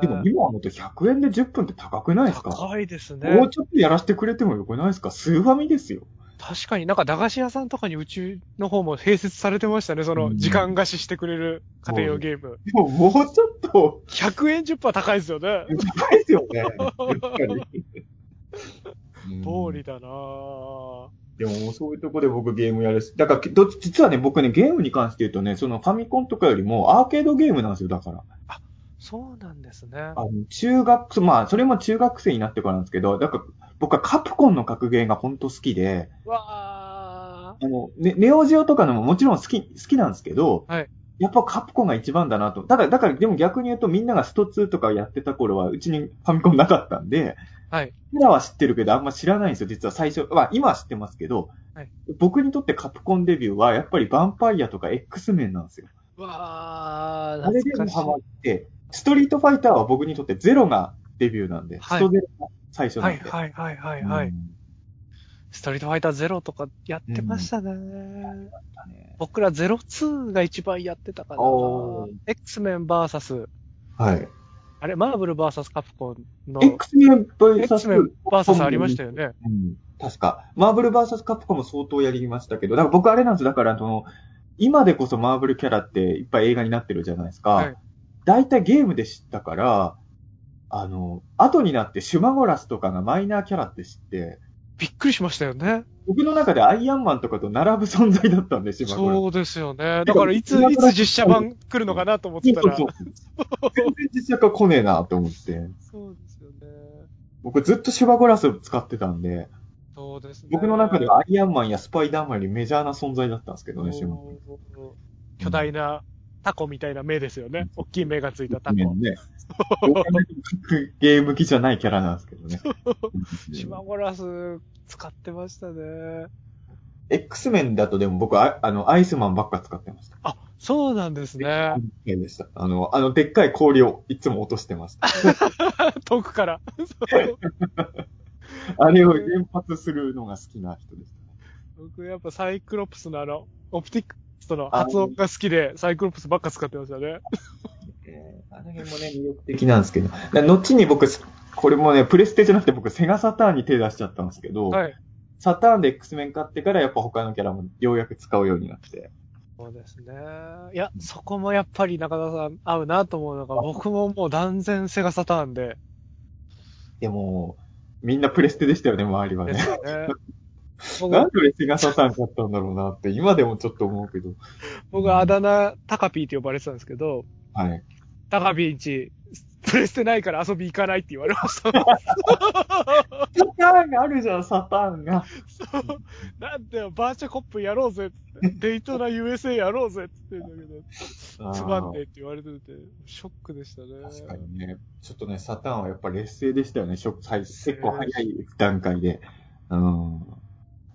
[0.00, 2.50] でも今思うと100円で10分って高くないですか？
[2.50, 3.50] 高いですもねう。
[3.50, 5.10] ちょっとやらせてくれてもよくないですか？
[5.10, 6.06] スーファミですよ。
[6.38, 10.04] 確かになんか駄菓子屋さんとかにうちの方も併設されてましたね。
[10.04, 12.58] そのうん時間貸ししてくれる家庭用ゲーム。
[12.64, 15.66] でももうちょっと、100円10%高いですよね。
[15.96, 16.64] 高いですよね。
[19.42, 21.08] 通りだなぁ。
[21.38, 23.12] でもそういうとこで僕ゲームやるし。
[23.16, 28.22] だから、どっち実はね、僕ね、ゲームに関して言うとね、そのファミコンとかよりもアーケードゲームなんですよ、だから。
[28.98, 30.00] そうなんですね。
[30.00, 37.66] あの、中学、まあ、それも中学生になってからなんですけど、だから、僕はカプコンの格ゲーが本当好きで、わー。
[37.66, 42.62] あの、ね、ネオジオとかのももちろん好き、好きなんですけど、はいやっぱカプコンが一番だなと。
[42.62, 47.36] ただ、だから、でも逆に言うとみんながスト2とかやってた頃は、うちにファミコンなかったんで、
[47.70, 47.94] はい。
[48.12, 50.28] 今は知ってるけど、あんま知らないんですよ、実は最初。
[50.30, 55.88] まあ、今は知ってますけど、はい僕にとってカプコンデビューは、やっぱりヴァンパイアとか X メンなんですよ。
[56.16, 57.46] わー。
[57.46, 63.18] あれでもハマって、ストリートファイターは僕にとってゼロがデビューなんで、はいストゼロが最初なはい。
[63.18, 64.28] はいはいはいはい。
[64.28, 64.34] うん
[65.52, 67.70] ストリートファイターゼロとかやってましたね。
[67.70, 72.10] だね僕らゼロ2が一番やってたかなおー。
[72.26, 73.46] X メン VS、
[73.96, 74.28] はい。
[74.80, 79.30] あれ、マーブル VS カプコンの X メン VS X メン VS ありましたよね。
[79.46, 79.76] うん。
[79.98, 80.44] 確か。
[80.56, 84.04] マーブル VS カプコンも相当やりましたけど、だから僕あれなんですだから、その、
[84.58, 87.50] 今でこそマーブルキャラっていっぱい映画になってるじゃないですか。
[87.50, 87.74] はい
[88.26, 89.96] 大体ゲームで知ったから、
[90.68, 94.38] あの、後になってシュマゴラスとかがマイナーキャラって知って、
[94.78, 95.84] びっくりしましたよね。
[96.06, 99.18] 僕の中でアイアンマンとかと並ぶ存在だったんで、シュマゴラス。
[99.18, 100.04] そうですよね。
[100.04, 102.76] だからいつ、いつ実写版来るのかなと思ってたら。
[102.76, 103.06] そうそう
[103.60, 105.36] そう全然実写化来ねえなと思って。
[105.90, 106.56] そうですよね。
[107.42, 109.48] 僕ずっとシュマゴラス使ってたんで、
[109.94, 110.50] そうですね。
[110.52, 115.42] 僕の中ではアイアンマンやスパイダーマンよりメジャーな存在だったんですけどね、シュマゴラス。
[115.42, 116.02] 巨大な
[116.46, 117.68] タコみたいな目ですよね。
[117.74, 118.76] 大きい目がついたタコ。
[118.76, 119.16] ね。
[121.00, 122.60] ゲーム機じゃないキャラなんですけどね。
[123.52, 126.26] 島ゴラス使ってましたね。
[127.10, 130.18] X メンだとでも僕あ、あの、アイスマンばっか使ってました。
[130.22, 131.74] あ、そうなんですね。
[132.04, 132.48] 変でした。
[132.54, 135.08] あの、あの、でっかい氷をいつも落としてました。
[136.06, 136.60] 遠くから。
[138.78, 141.26] あれを連発するのが好きな人でしたね。
[141.76, 147.20] 僕やっぱサイクロプスのあの、オプティックスの発音が好きで、サイクロプスばっか使ってましたね。
[148.06, 150.08] えーあの辺もね、魅力的なんですけど。
[150.08, 151.06] だ後に僕、
[151.56, 154.94] これもね、プレステじゃなくて僕、セガサターンに手出しちゃったんですけど、はい。
[155.38, 159.10] サターンで X メン買ってからやっぱ他のキャラもようやく使うようになって。
[159.58, 160.14] そうですね。
[160.74, 165.76] いや、そこもやっぱり中田さん合うなと思うのが、僕ももう断然セガサターンで。
[167.00, 167.56] でも、
[168.02, 169.52] みんなプレステでしたよね、周りはね。
[169.52, 169.60] ね。
[171.00, 174.34] 僕なんで俺セガサターン買ったんだろうなって、今でもちょっと思うけど。
[174.90, 177.24] 僕あだ名、タカピーって呼ばれてたんですけど、
[177.54, 177.82] はい。
[178.30, 179.12] タカピーんち、
[179.62, 181.72] プレステないから遊び行かないって言われました。
[181.72, 185.24] サターンがあるじゃん、サターンが。
[185.48, 185.82] そう。
[186.38, 188.16] なんだよ、バーチャコップやろうぜって。
[188.58, 192.72] デイトナ USA やろうぜって言ってんだけど、つまんねえって言われてて、
[193.06, 193.88] ショックでしたね。
[194.02, 194.76] 確かにね。
[195.00, 199.20] ちょっとね、サターンはやっぱ劣勢でしたよね、ショック最結構早い段階で。
[199.70, 200.20] うん。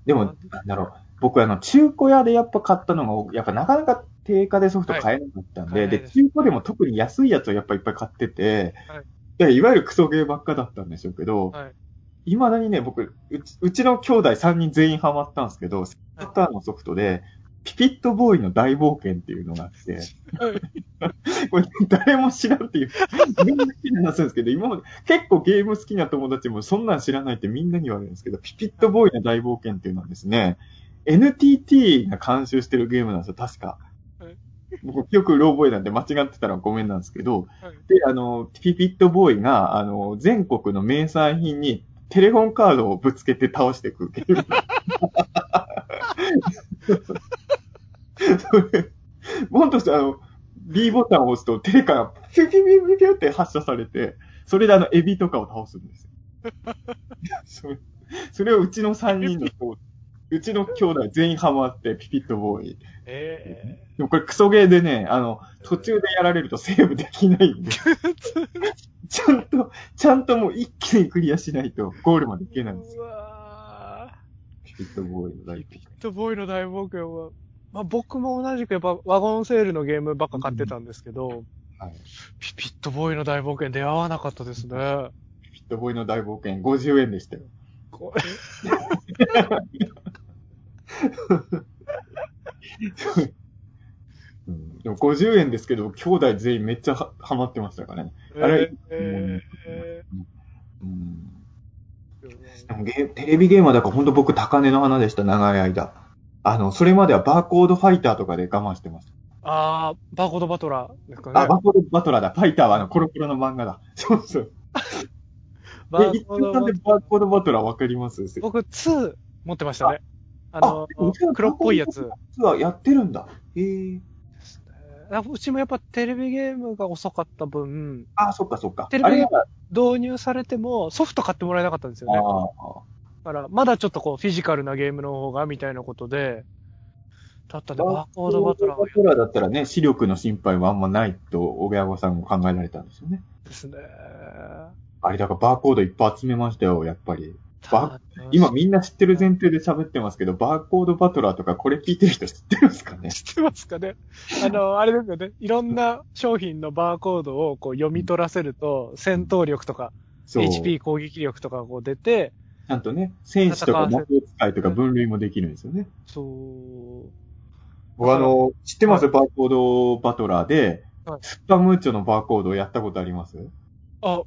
[0.06, 0.93] でも、なんだろう。
[1.20, 6.14] 僕あの、中古屋でやっぱ買ったのが、やっぱなかなか定価でソフト買えなかったんで、で、はいです。
[6.14, 9.04] 中古でも特に安いやつをやっぱいっぱい買ってて、はい。
[9.38, 11.74] でいわゆるクソゲーばっかだったんでしょうけど、はい。
[12.26, 17.24] 未だにね、僕、うちうちの兄弟3人全員ハマったんですけど、サターンのソフトで、
[17.64, 20.62] ピピットボーイの大冒険っていうのがあって、はい
[21.49, 22.91] これ誰も知らんっていう、
[23.43, 30.57] みんな好きな話なんですけど、今まで結構ゲーム好きな友達もそんなん知らないってみんなに言われるんですけど、ピピットボーイの大冒険っていうのはですね、
[31.05, 33.80] NTT が監修してるゲームなんですよ、確か
[34.20, 34.38] はい。
[34.84, 44.45] 僕、記憶うろ覚えなんで間違ってたらごめんなんですけど、はいで、あの、ピピットボーイが、あの、全国の名産品にテレフォンカードをぶつけて倒していくゲーム。
[48.38, 48.91] それ、
[49.49, 50.19] ほんとあの、
[50.55, 54.15] B ボタンを押すとテレからピュピュピュピュピュって発射されて、
[54.45, 56.09] それであの、エビとかを倒すんですよ。
[57.45, 57.78] それ
[58.32, 59.78] それをうちの3人の子、
[60.30, 62.78] うちの兄弟全員ハマって、ピピットボーイ。
[63.05, 67.72] えでもこれクソゲーでね、あの、途中でやられるとセーブできないんで、
[69.09, 73.03] ちゃんと、ちゃんともう一気にクリアしないとゴールまでいけないんですうよ。
[73.03, 74.17] わ
[74.63, 77.32] ピピットボーイの大ーピピットボーイの大冒険は、
[77.72, 81.28] まあ僕も同じくやっぱワゴンセールのゲームばっか買ってたんですけど、
[81.80, 81.93] はい。
[82.39, 85.09] ピピットボーイの大冒険出会わなかったですね。
[85.41, 87.43] ピピットボーイの大冒険50円でしたよ。
[87.91, 88.13] こ
[94.47, 98.13] うん、でも50円ですけど、兄弟全員めっちゃはハマってましたからね。
[98.36, 100.24] あれえー
[100.84, 101.41] うん
[102.67, 106.01] でもゲーテレビゲームはだから本当僕高値の花でした、長い間。
[106.43, 109.13] あの、それまではバーコードファイターとかで我慢してました。
[109.43, 111.39] あー、バーコードバトラーですかね。
[111.39, 112.29] あ、バーコードバトラーだ。
[112.31, 113.79] ファイターはあの、コロコロの漫画だ。
[113.95, 114.51] そうそう。
[115.89, 118.23] バーコード般でバーコードバトラーわかります？
[118.39, 119.13] 僕2
[119.43, 120.01] 持ってましたね。
[120.53, 120.87] あの
[121.33, 122.09] 黒っぽいやつ。
[122.37, 123.27] 実はやってるんだ。
[123.55, 123.99] へえ。
[125.11, 128.87] あうちもやっぱテレビゲームが遅かった分、あ、そっかそっか。
[128.89, 132.17] テレビあれが、導入されてもソフト買ってもらえなかったんですよね。
[132.17, 132.21] あ
[133.24, 136.43] だから、まだちょっとこう、フィジカルなゲームの方が、みたいなことで、
[137.47, 143.22] だったね、バーコードバトラーバトラーだったらね、視力の心配はあんまないと、親御さんも考えられたんですよね。
[143.45, 143.78] ですね。
[145.01, 147.36] あれ、だからバーコードいっぱい集めましたよ、やっぱり。
[147.72, 147.99] バ
[148.32, 153.11] 今みんな知ってる前提で喋ってますけど、バーコードバトラーとかこれ聞いてる人知ってるんですかね？
[153.11, 153.95] 知ってますかね？
[154.43, 155.32] あの、あれですよね。
[155.39, 159.93] いろんな商品のバーコードをこう読み取らせると、戦闘力とか。
[160.28, 165.88] HP 攻撃力とかがこう出て、ちゃんとね、戦士とか魔法使いとか分類もできるんですよね。
[166.07, 167.09] そう、
[167.97, 173.38] 僕あの、知ってます、バーコードバトラーではい、スッパムーチョのバーコードをやったことあります？
[174.01, 174.22] あ、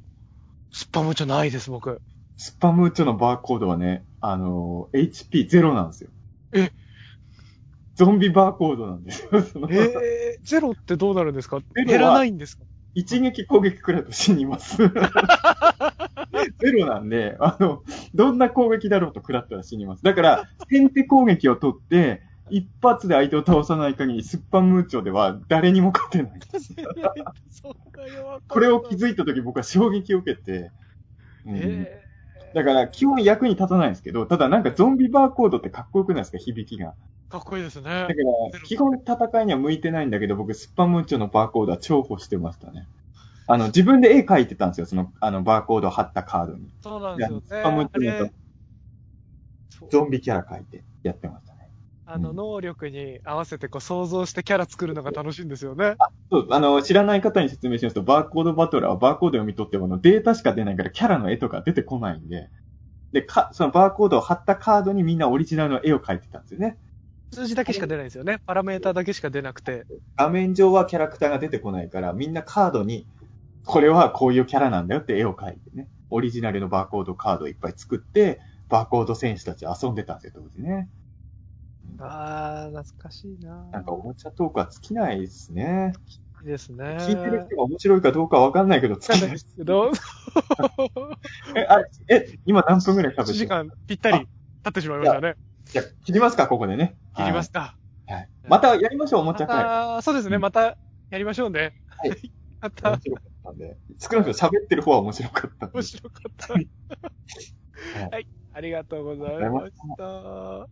[0.71, 2.01] スッパムじゃないです、僕。
[2.35, 6.09] スッパムーチョのバーコードはね、あの、HP ゼロなんですよ。
[6.51, 6.71] え？
[7.95, 9.29] ゾンビバーコードなんですよ。
[9.31, 11.61] えー、ゼロってどうなるんですか？
[11.75, 12.65] 減らないんですか？
[12.95, 14.77] 一撃攻撃くらいと死にます。
[16.59, 17.83] ゼロなんで、あの、
[18.13, 20.03] どんな攻撃だろうと食らったら死にます。
[20.03, 26.39] だから、先手攻撃を取って、一発で相手を倒さない限り、スッパムーチョでは誰にも勝てない。
[28.47, 30.71] これを気づいた時僕は衝撃を受けて、
[31.45, 32.04] うんえ
[32.55, 36.37] だから、基本役に立たないんですけど、ただなんかゾンビバーコードってかっこよくないですか？
[36.37, 36.95] 響きが。
[37.29, 38.13] かっこいいですねだか。
[38.53, 42.87] ら、基本戦いには向いてないんだけど、僕、スッパムーチョのバーコードは重宝してましたね。
[43.47, 46.69] あの、自分で絵描いてたんですよ、その、あの、バーコードを貼ったカードに。
[46.81, 47.43] そうなんですよね。
[47.47, 48.23] スッパムーあチョ
[49.85, 51.54] のゾンビキャラ描いてやってましたね。
[52.05, 55.95] あの、うん能力に合わせてこう想像してキャラ作るのが楽しいんですよね。
[56.31, 62.49] そう、あの、知らない方に説明しますと、バーコードバトラーはバーコード読み取っても、あのデータしか出ないから、キャラの絵とか出てこないんで、
[63.11, 66.77] で、か、そのバーコードを貼ったカードにみんなオリジナルの絵を描いてたんですよね。
[67.33, 68.39] 数字だけしか出ないんですよね。
[68.45, 69.85] パラメーターだけしか出なくて。
[70.15, 73.07] 画面上はキャラクターが出てこないから、みんなカードに、
[73.65, 78.39] これはこういうキャラなんだよって絵を描いてね、オリジナルのバーコードカードをいっぱい作って、
[78.69, 80.89] バーコード選手たち遊んでたんですよ、当時ね。
[81.99, 85.93] あー、懐かしいななんかおもちゃトークは尽きないですね。
[86.41, 86.83] いいですね。
[86.99, 89.47] 聞いてる人が面白いかどうかわかんないけど、尽わかんないいです。
[89.49, 89.91] すけど、
[91.55, 91.79] え、あ、
[92.09, 93.39] え、今何分くらい1喋ってる？
[93.39, 94.27] 時間ぴったり
[94.63, 95.35] 経ってしまいましたね。
[95.71, 96.97] じゃあ、切りますか、ここでね。
[97.15, 97.77] 切りますか。
[98.07, 98.15] はい。
[98.15, 98.29] はい。
[98.47, 99.57] またやりましょう、おもちゃ会。
[99.57, 100.77] また、そうですね、また
[101.09, 101.73] やりましょうね。
[101.87, 102.09] はい。
[102.61, 103.77] また面、白かったんで。
[103.99, 105.69] 少なくとも喋ってる方は面白かった。
[105.73, 106.53] 面白かった。
[106.53, 106.67] はい
[108.11, 110.67] はい、ありがとうございました。